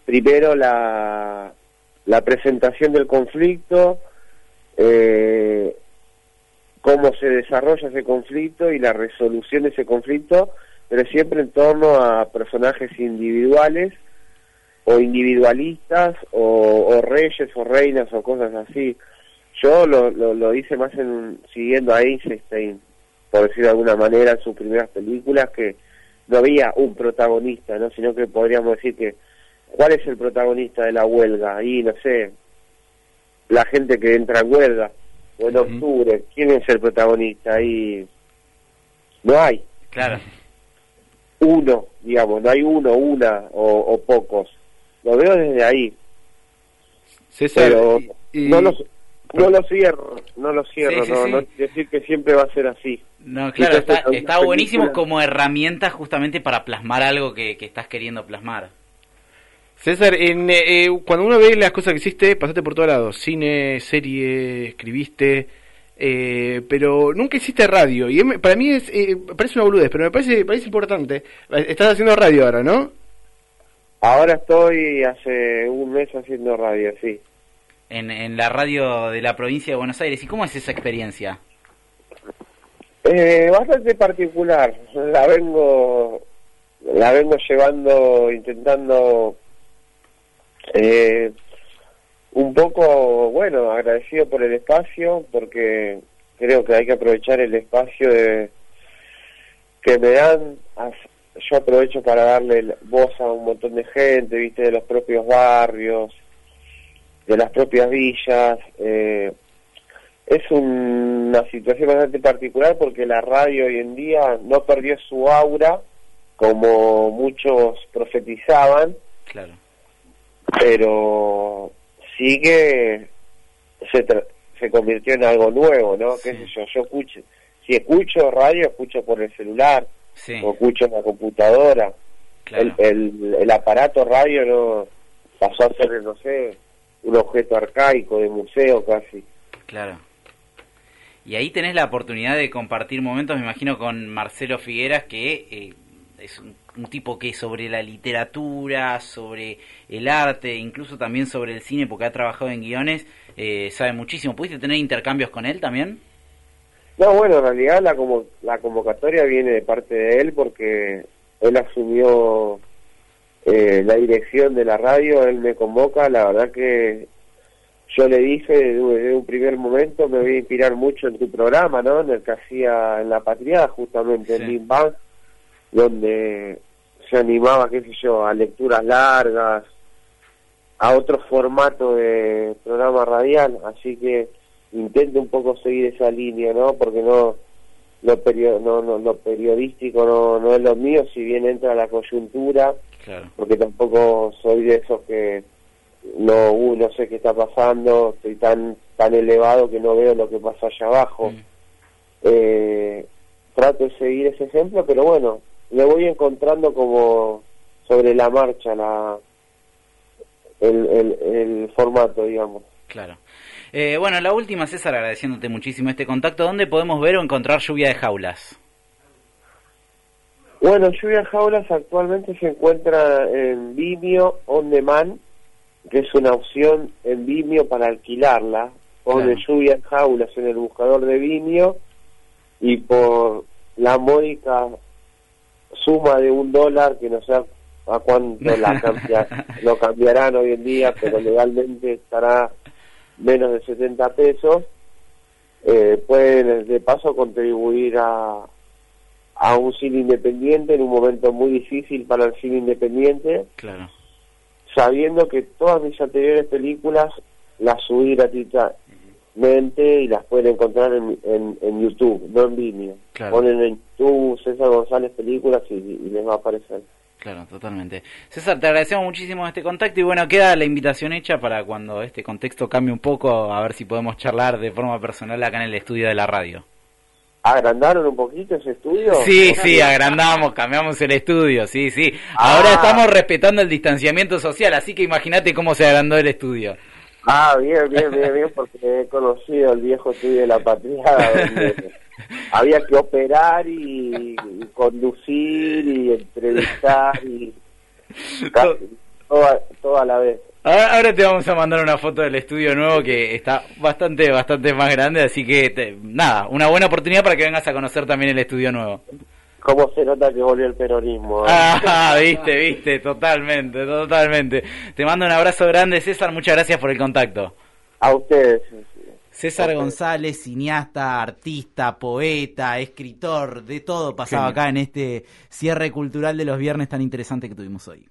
primero 0.05 0.55
la 0.55 1.53
la 2.05 2.21
presentación 2.21 2.93
del 2.93 3.05
conflicto, 3.05 3.99
eh, 4.77 5.75
cómo 6.81 7.13
se 7.19 7.29
desarrolla 7.29 7.89
ese 7.89 8.03
conflicto 8.03 8.71
y 8.71 8.79
la 8.79 8.91
resolución 8.93 9.63
de 9.63 9.69
ese 9.69 9.85
conflicto, 9.85 10.49
pero 10.89 11.07
siempre 11.09 11.41
en 11.41 11.51
torno 11.51 11.95
a 11.95 12.25
personajes 12.31 12.89
individuales 12.99 13.93
o 14.85 14.99
individualistas 14.99 16.15
o, 16.31 16.87
o 16.97 17.01
reyes 17.03 17.49
o 17.55 17.63
reinas 17.63 18.11
o 18.11 18.23
cosas 18.23 18.53
así. 18.55 18.97
Yo 19.61 19.85
lo, 19.85 20.09
lo, 20.09 20.33
lo 20.33 20.55
hice 20.55 20.75
más 20.75 20.91
en, 20.95 21.39
siguiendo 21.53 21.93
a 21.93 22.01
Einstein, 22.01 22.81
por 23.31 23.47
decir 23.47 23.63
de 23.63 23.69
alguna 23.69 23.95
manera, 23.95 24.31
en 24.33 24.39
sus 24.41 24.55
primeras 24.55 24.89
películas, 24.89 25.49
que 25.51 25.75
no 26.27 26.37
había 26.39 26.73
un 26.75 26.93
protagonista, 26.93 27.77
¿no? 27.79 27.89
sino 27.91 28.13
que 28.13 28.27
podríamos 28.27 28.75
decir 28.75 28.95
que 28.95 29.15
¿cuál 29.71 29.93
es 29.93 30.05
el 30.05 30.17
protagonista 30.17 30.85
de 30.85 30.91
la 30.91 31.05
huelga? 31.05 31.57
Ahí, 31.57 31.81
no 31.81 31.93
sé, 32.03 32.31
la 33.49 33.65
gente 33.65 33.97
que 33.99 34.13
entra 34.15 34.41
en 34.41 34.53
huelga, 34.53 34.91
o 35.39 35.49
en 35.49 35.57
octubre, 35.57 36.23
¿quién 36.35 36.51
es 36.51 36.67
el 36.69 36.79
protagonista? 36.79 37.55
Ahí 37.55 38.07
no 39.23 39.39
hay 39.39 39.63
Claro. 39.89 40.19
uno, 41.39 41.87
digamos, 42.01 42.41
no 42.41 42.49
hay 42.49 42.61
uno, 42.61 42.93
una 42.93 43.45
o, 43.53 43.79
o 43.93 43.97
pocos. 44.01 44.49
Lo 45.03 45.17
veo 45.17 45.35
desde 45.35 45.63
ahí, 45.63 45.93
César, 47.29 47.63
pero 47.69 47.99
y- 47.99 48.45
y- 48.45 48.49
no, 48.49 48.61
lo, 48.61 48.73
no 49.33 49.49
lo 49.49 49.63
cierro, 49.63 50.15
no 50.35 50.51
lo 50.51 50.63
cierro, 50.65 51.03
Sí, 51.03 51.07
sí, 51.07 51.11
no, 51.11 51.25
sí. 51.25 51.31
no 51.31 51.45
quiere 51.45 51.67
decir 51.67 51.87
que 51.89 52.01
siempre 52.01 52.33
va 52.33 52.43
a 52.43 52.53
ser 52.53 52.67
así. 52.67 53.01
No, 53.19 53.51
claro, 53.53 53.77
está, 53.77 54.03
está 54.11 54.39
buenísimo 54.43 54.91
como 54.91 55.21
herramienta 55.21 55.89
justamente 55.89 56.41
para 56.41 56.65
plasmar 56.65 57.03
algo 57.03 57.33
que, 57.33 57.57
que 57.57 57.65
estás 57.65 57.87
queriendo 57.87 58.25
plasmar. 58.25 58.69
César, 59.81 60.13
en, 60.13 60.47
eh, 60.51 60.89
cuando 61.07 61.25
uno 61.25 61.39
ve 61.39 61.55
las 61.55 61.71
cosas 61.71 61.93
que 61.93 61.97
hiciste, 61.97 62.35
pasaste 62.35 62.61
por 62.61 62.75
todos 62.75 62.89
lados, 62.89 63.17
cine, 63.17 63.79
serie, 63.79 64.67
escribiste, 64.67 65.47
eh, 65.97 66.61
pero 66.69 67.13
nunca 67.15 67.37
hiciste 67.37 67.65
radio. 67.65 68.07
Y 68.07 68.23
para 68.37 68.55
mí 68.55 68.69
es, 68.69 68.89
eh, 68.93 69.17
parece 69.35 69.57
una 69.57 69.65
boludez, 69.65 69.89
pero 69.89 70.03
me 70.03 70.11
parece, 70.11 70.45
parece 70.45 70.65
importante. 70.65 71.23
Estás 71.49 71.93
haciendo 71.93 72.15
radio 72.15 72.45
ahora, 72.45 72.61
¿no? 72.61 72.91
Ahora 74.01 74.33
estoy 74.33 75.03
hace 75.03 75.67
un 75.67 75.93
mes 75.93 76.09
haciendo 76.13 76.57
radio, 76.57 76.93
sí. 77.01 77.19
En, 77.91 78.09
en 78.09 78.37
la 78.37 78.47
radio 78.47 79.09
de 79.09 79.21
la 79.21 79.35
provincia 79.35 79.73
de 79.73 79.77
Buenos 79.77 79.99
Aires. 79.99 80.23
¿Y 80.23 80.27
cómo 80.27 80.45
es 80.45 80.55
esa 80.55 80.71
experiencia? 80.71 81.39
Eh, 83.03 83.49
bastante 83.51 83.93
particular. 83.95 84.73
La 84.93 85.27
vengo, 85.27 86.21
la 86.93 87.11
vengo 87.11 87.35
llevando, 87.49 88.31
intentando, 88.31 89.35
eh, 90.73 91.33
un 92.31 92.53
poco, 92.53 93.29
bueno, 93.31 93.71
agradecido 93.71 94.25
por 94.29 94.41
el 94.41 94.53
espacio, 94.53 95.25
porque 95.29 95.99
creo 96.37 96.63
que 96.63 96.75
hay 96.75 96.85
que 96.85 96.93
aprovechar 96.93 97.41
el 97.41 97.53
espacio 97.55 98.07
de, 98.07 98.49
que 99.81 99.99
me 99.99 100.11
dan. 100.11 100.57
Yo 101.49 101.57
aprovecho 101.57 102.01
para 102.01 102.23
darle 102.23 102.75
voz 102.83 103.11
a 103.19 103.25
un 103.25 103.43
montón 103.43 103.75
de 103.75 103.83
gente, 103.83 104.37
viste, 104.37 104.61
de 104.61 104.71
los 104.71 104.83
propios 104.83 105.25
barrios. 105.25 106.13
De 107.27 107.37
las 107.37 107.49
propias 107.51 107.89
villas. 107.89 108.57
Eh, 108.77 109.31
es 110.27 110.49
una 110.51 111.43
situación 111.49 111.87
bastante 111.87 112.19
particular 112.19 112.77
porque 112.77 113.05
la 113.05 113.19
radio 113.21 113.65
hoy 113.65 113.79
en 113.79 113.95
día 113.95 114.39
no 114.43 114.63
perdió 114.63 114.97
su 115.09 115.27
aura 115.27 115.81
como 116.37 117.11
muchos 117.11 117.77
profetizaban, 117.91 118.95
Claro. 119.25 119.53
pero 120.59 121.71
sí 122.17 122.39
que 122.41 123.07
se, 123.91 124.05
tra- 124.05 124.25
se 124.59 124.69
convirtió 124.69 125.13
en 125.15 125.23
algo 125.23 125.51
nuevo, 125.51 125.97
¿no? 125.97 126.11
Sí. 126.17 126.29
¿Qué 126.31 126.37
sé 126.37 126.45
yo? 126.55 126.61
Yo 126.73 126.81
escucho, 126.81 127.19
si 127.65 127.73
escucho 127.75 128.31
radio, 128.31 128.61
escucho 128.69 129.03
por 129.03 129.21
el 129.21 129.35
celular, 129.35 129.87
Sí, 130.13 130.39
o 130.43 130.51
escucho 130.53 130.85
en 130.85 130.91
la 130.91 131.01
computadora. 131.03 131.93
claro. 132.43 132.73
El, 132.79 132.85
el, 132.85 133.35
el 133.41 133.51
aparato 133.51 134.03
radio 134.03 134.45
no 134.45 134.87
pasó 135.39 135.63
a 135.63 135.73
ser, 135.75 136.03
no 136.03 136.15
sé, 136.17 136.57
un 137.03 137.15
objeto 137.15 137.55
arcaico 137.55 138.19
de 138.19 138.29
museo 138.29 138.83
casi. 138.85 139.23
Claro. 139.65 139.97
Y 141.25 141.35
ahí 141.35 141.51
tenés 141.51 141.75
la 141.75 141.85
oportunidad 141.85 142.35
de 142.35 142.49
compartir 142.49 143.01
momentos, 143.01 143.37
me 143.37 143.43
imagino, 143.43 143.77
con 143.77 144.07
Marcelo 144.07 144.57
Figueras, 144.57 145.03
que 145.03 145.47
eh, 145.51 145.73
es 146.17 146.39
un, 146.39 146.55
un 146.77 146.85
tipo 146.85 147.19
que 147.19 147.33
sobre 147.33 147.69
la 147.69 147.81
literatura, 147.81 148.99
sobre 148.99 149.59
el 149.89 150.07
arte, 150.07 150.55
incluso 150.55 150.97
también 150.97 151.27
sobre 151.27 151.53
el 151.53 151.61
cine, 151.61 151.87
porque 151.87 152.05
ha 152.05 152.11
trabajado 152.11 152.51
en 152.51 152.61
guiones, 152.61 153.05
eh, 153.37 153.69
sabe 153.71 153.93
muchísimo. 153.93 154.35
¿Pudiste 154.35 154.59
tener 154.59 154.77
intercambios 154.77 155.29
con 155.29 155.45
él 155.45 155.59
también? 155.59 155.99
No, 156.97 157.13
bueno, 157.13 157.37
en 157.39 157.43
realidad 157.43 157.81
la, 157.81 157.95
como, 157.95 158.25
la 158.41 158.57
convocatoria 158.59 159.23
viene 159.23 159.51
de 159.51 159.61
parte 159.61 159.95
de 159.95 160.21
él 160.21 160.33
porque 160.33 161.05
él 161.39 161.57
asumió 161.57 162.59
eh, 163.45 163.81
la 163.85 163.95
dirección 163.95 164.53
de 164.55 164.65
la 164.65 164.77
radio, 164.77 165.23
él 165.23 165.39
me 165.39 165.55
convoca, 165.55 166.09
la 166.09 166.27
verdad 166.27 166.51
que 166.51 167.07
yo 167.97 168.07
le 168.07 168.19
dije 168.19 168.53
desde, 168.53 169.13
un- 169.15 169.25
primer 169.25 169.57
momento 169.57 170.07
me 170.07 170.19
voy 170.19 170.35
a 170.35 170.39
inspirar 170.39 170.75
mucho 170.75 171.07
en 171.07 171.17
tu 171.17 171.29
programa, 171.29 171.81
¿no? 171.81 172.01
En 172.01 172.09
el 172.09 172.21
que 172.21 172.31
hacía 172.31 173.01
en 173.01 173.09
La 173.09 173.19
Patria, 173.21 173.67
justamente 173.67 174.35
Sí. 174.37 174.41
en 174.41 174.47
Big 174.47 174.65
Bang, 174.67 174.93
donde 175.71 176.59
se 177.09 177.17
animaba, 177.17 177.69
qué 177.69 177.81
sé 177.81 177.91
yo, 178.01 178.25
a 178.25 178.33
lecturas 178.33 178.83
largas, 178.83 179.63
a 180.79 180.95
otro 180.97 181.19
formato 181.29 181.95
de 181.95 182.55
programa 182.63 183.05
radial, 183.05 183.57
así 183.65 183.97
que 183.97 184.29
intento 184.71 185.19
un 185.19 185.27
poco 185.27 185.57
seguir 185.57 185.87
esa 185.93 186.09
línea, 186.11 186.53
¿no? 186.53 186.73
Porque 186.73 187.01
no 187.01 187.35
lo, 188.03 188.19
no, 188.61 188.81
no, 188.81 188.97
lo 188.97 189.17
periodístico 189.17 190.05
no, 190.05 190.39
no 190.39 190.55
es 190.55 190.61
lo 190.61 190.75
mío, 190.75 191.03
si 191.13 191.23
bien 191.23 191.45
entra 191.45 191.75
la 191.75 191.87
coyuntura, 191.87 192.73
Claro. 193.03 193.29
porque 193.35 193.57
tampoco 193.57 194.31
soy 194.41 194.63
de 194.63 194.75
esos 194.75 195.01
que 195.01 195.43
no, 196.17 196.51
uh, 196.51 196.75
no 196.75 196.91
sé 196.93 197.07
qué 197.07 197.15
está 197.15 197.33
pasando, 197.33 198.13
estoy 198.15 198.35
tan 198.35 198.77
tan 198.95 199.13
elevado 199.15 199.69
que 199.69 199.79
no 199.79 199.95
veo 199.95 200.13
lo 200.13 200.29
que 200.29 200.39
pasa 200.39 200.67
allá 200.67 200.85
abajo. 200.85 201.31
Mm. 201.31 201.43
Eh, 202.23 203.05
trato 203.55 203.83
de 203.85 203.97
seguir 203.97 204.27
ese 204.27 204.43
ejemplo, 204.43 204.85
pero 204.85 205.03
bueno, 205.03 205.41
le 205.71 205.83
voy 205.85 206.05
encontrando 206.05 206.73
como 206.73 207.43
sobre 207.87 208.13
la 208.13 208.29
marcha 208.29 208.75
la 208.75 209.17
el, 210.59 210.85
el, 210.87 211.17
el 211.35 211.71
formato, 211.75 212.25
digamos. 212.25 212.63
Claro. 212.87 213.17
Eh, 213.73 213.97
bueno, 213.97 214.19
la 214.21 214.33
última, 214.33 214.67
César, 214.67 214.93
agradeciéndote 214.93 215.49
muchísimo 215.49 215.89
este 215.89 216.05
contacto. 216.05 216.43
¿Dónde 216.43 216.67
podemos 216.67 217.01
ver 217.01 217.15
o 217.15 217.23
encontrar 217.23 217.59
lluvia 217.59 217.87
de 217.87 217.95
jaulas? 217.95 218.59
Bueno, 220.61 220.91
Lluvia 220.91 221.25
Jaulas 221.25 221.69
actualmente 221.71 222.37
se 222.39 222.49
encuentra 222.49 223.27
en 223.29 223.75
Vimeo 223.75 224.39
On 224.45 224.69
Demand, 224.69 225.17
que 225.89 225.99
es 225.99 226.13
una 226.13 226.31
opción 226.33 226.91
en 227.03 227.25
Vimeo 227.25 227.67
para 227.67 227.87
alquilarla. 227.87 228.69
Pone 229.03 229.33
Claro. 229.33 229.39
Lluvia 229.47 229.79
Jaulas 229.83 230.29
en 230.37 230.47
el 230.47 230.55
buscador 230.57 231.03
de 231.05 231.17
Vimeo 231.17 231.77
y 232.59 232.77
por 232.77 233.45
la 233.77 233.97
módica 233.97 234.67
suma 235.73 236.17
de 236.19 236.29
un 236.29 236.51
dólar, 236.51 236.99
que 236.99 237.09
no 237.09 237.21
sé 237.23 237.33
a 237.33 237.99
cuánto 237.99 238.55
la 238.57 238.79
cambia- 238.79 239.27
lo 239.63 239.75
cambiarán 239.79 240.35
hoy 240.35 240.51
en 240.53 240.63
día, 240.63 240.93
pero 241.01 241.19
legalmente 241.19 241.93
estará 241.93 242.51
menos 243.17 243.51
de 243.53 243.61
70 243.61 244.09
pesos, 244.13 244.63
eh, 245.63 246.03
pueden 246.07 246.67
de 246.67 246.79
paso 246.79 247.15
contribuir 247.15 247.97
a, 247.97 248.45
a 249.43 249.57
un 249.57 249.73
cine 249.73 250.01
independiente 250.01 250.75
en 250.75 250.81
un 250.81 250.89
momento 250.91 251.33
muy 251.33 251.49
difícil 251.51 252.05
para 252.05 252.25
el 252.25 252.35
cine 252.35 252.57
independiente, 252.59 253.45
Claro. 253.55 253.89
sabiendo 254.75 255.27
que 255.27 255.41
todas 255.41 255.81
mis 255.81 255.99
anteriores 255.99 256.45
películas 256.45 257.11
las 257.57 257.81
subí 257.87 258.15
gratuitamente 258.15 260.01
y 260.03 260.07
las 260.07 260.23
pueden 260.25 260.53
encontrar 260.53 260.93
en, 260.93 261.17
en, 261.23 261.57
en 261.61 261.81
YouTube, 261.81 262.29
no 262.31 262.43
en 262.43 262.55
Vimeo. 262.55 262.95
Claro. 263.13 263.35
Ponen 263.35 263.61
en 263.61 263.79
YouTube 263.97 264.39
César 264.43 264.69
González 264.69 265.11
Películas 265.17 265.63
y, 265.71 265.73
y 265.75 266.09
les 266.11 266.25
va 266.25 266.33
a 266.33 266.35
aparecer. 266.35 266.81
Claro, 267.17 267.45
totalmente. 267.49 268.03
César, 268.29 268.59
te 268.59 268.67
agradecemos 268.67 269.05
muchísimo 269.05 269.47
este 269.47 269.61
contacto 269.63 269.99
y 269.99 270.03
bueno, 270.03 270.27
queda 270.27 270.55
la 270.55 270.65
invitación 270.65 271.13
hecha 271.13 271.39
para 271.39 271.63
cuando 271.63 272.01
este 272.03 272.23
contexto 272.23 272.67
cambie 272.69 272.91
un 272.93 272.99
poco, 272.99 273.51
a 273.53 273.61
ver 273.61 273.73
si 273.73 273.85
podemos 273.85 274.17
charlar 274.17 274.59
de 274.59 274.71
forma 274.71 274.99
personal 274.99 275.41
acá 275.43 275.57
en 275.57 275.63
el 275.69 275.73
estudio 275.75 276.07
de 276.07 276.15
la 276.15 276.25
radio. 276.27 276.63
¿Agrandaron 277.43 278.05
un 278.05 278.15
poquito 278.15 278.55
ese 278.55 278.71
estudio? 278.71 279.15
Sí, 279.25 279.55
sí, 279.55 279.81
agrandamos, 279.81 280.53
cambiamos 280.53 281.01
el 281.01 281.11
estudio, 281.11 281.65
sí, 281.65 281.89
sí. 281.89 282.13
Ah. 282.35 282.57
Ahora 282.57 282.73
estamos 282.73 283.07
respetando 283.07 283.63
el 283.63 283.69
distanciamiento 283.69 284.39
social, 284.39 284.73
así 284.75 284.93
que 284.93 285.03
imagínate 285.03 285.53
cómo 285.53 285.73
se 285.73 285.87
agrandó 285.87 286.17
el 286.17 286.27
estudio. 286.27 286.77
Ah, 287.25 287.55
bien, 287.59 287.89
bien, 287.89 288.11
bien, 288.11 288.33
bien, 288.33 288.51
porque 288.53 288.77
he 288.81 289.07
conocido 289.07 289.73
el 289.73 289.81
viejo 289.81 290.11
estudio 290.11 290.41
de 290.41 290.47
la 290.47 290.59
patria 290.59 291.03
donde 291.35 291.91
había 292.51 292.79
que 292.85 292.95
operar 292.95 293.67
y, 293.67 294.35
y 294.35 294.65
conducir 294.73 295.87
y 295.87 296.13
entrevistar 296.13 297.23
y 297.23 297.53
casi 298.51 298.97
toda, 299.27 299.59
toda 299.81 300.05
la 300.05 300.19
vez. 300.19 300.39
Ahora, 300.63 300.95
ahora 300.95 301.13
te 301.15 301.23
vamos 301.23 301.47
a 301.47 301.55
mandar 301.55 301.81
una 301.81 301.97
foto 301.97 302.21
del 302.21 302.35
estudio 302.35 302.75
nuevo 302.75 303.01
que 303.01 303.33
está 303.33 303.63
bastante, 303.77 304.29
bastante 304.31 304.73
más 304.75 304.91
grande, 304.91 305.23
así 305.23 305.43
que 305.43 305.71
te- 305.71 305.97
nada, 306.03 306.47
una 306.49 306.67
buena 306.67 306.85
oportunidad 306.85 307.23
para 307.23 307.35
que 307.35 307.45
vengas 307.45 307.67
a 307.67 307.73
conocer 307.73 308.05
también 308.05 308.31
el 308.31 308.39
estudio 308.39 308.71
nuevo. 308.71 309.01
¿Cómo 309.59 309.91
se 309.95 310.05
nota 310.05 310.31
que 310.31 310.41
volvió 310.41 310.67
el 310.67 310.75
peronismo? 310.75 311.45
eh? 311.45 311.49
Ah, 311.51 312.15
viste, 312.21 312.55
viste, 312.57 312.99
totalmente, 312.99 313.85
totalmente. 313.85 314.63
Te 314.95 315.03
mando 315.03 315.25
un 315.25 315.31
abrazo 315.31 315.65
grande, 315.65 315.99
César, 315.99 316.31
muchas 316.31 316.55
gracias 316.55 316.77
por 316.79 316.91
el 316.91 316.97
contacto. 316.97 317.55
A 317.99 318.13
ustedes. 318.15 318.61
César. 319.31 319.73
González, 319.73 320.43
cineasta, 320.43 321.21
artista, 321.21 321.97
poeta, 321.97 322.77
escritor, 322.79 323.63
de 323.63 323.79
todo 323.79 324.15
pasaba 324.15 324.47
acá 324.47 324.69
en 324.69 324.77
este 324.77 325.25
cierre 325.49 325.89
cultural 325.89 326.37
de 326.37 326.45
los 326.45 326.57
viernes 326.59 326.89
tan 326.89 327.01
interesante 327.01 327.47
que 327.49 327.55
tuvimos 327.55 327.87
hoy. 327.87 328.05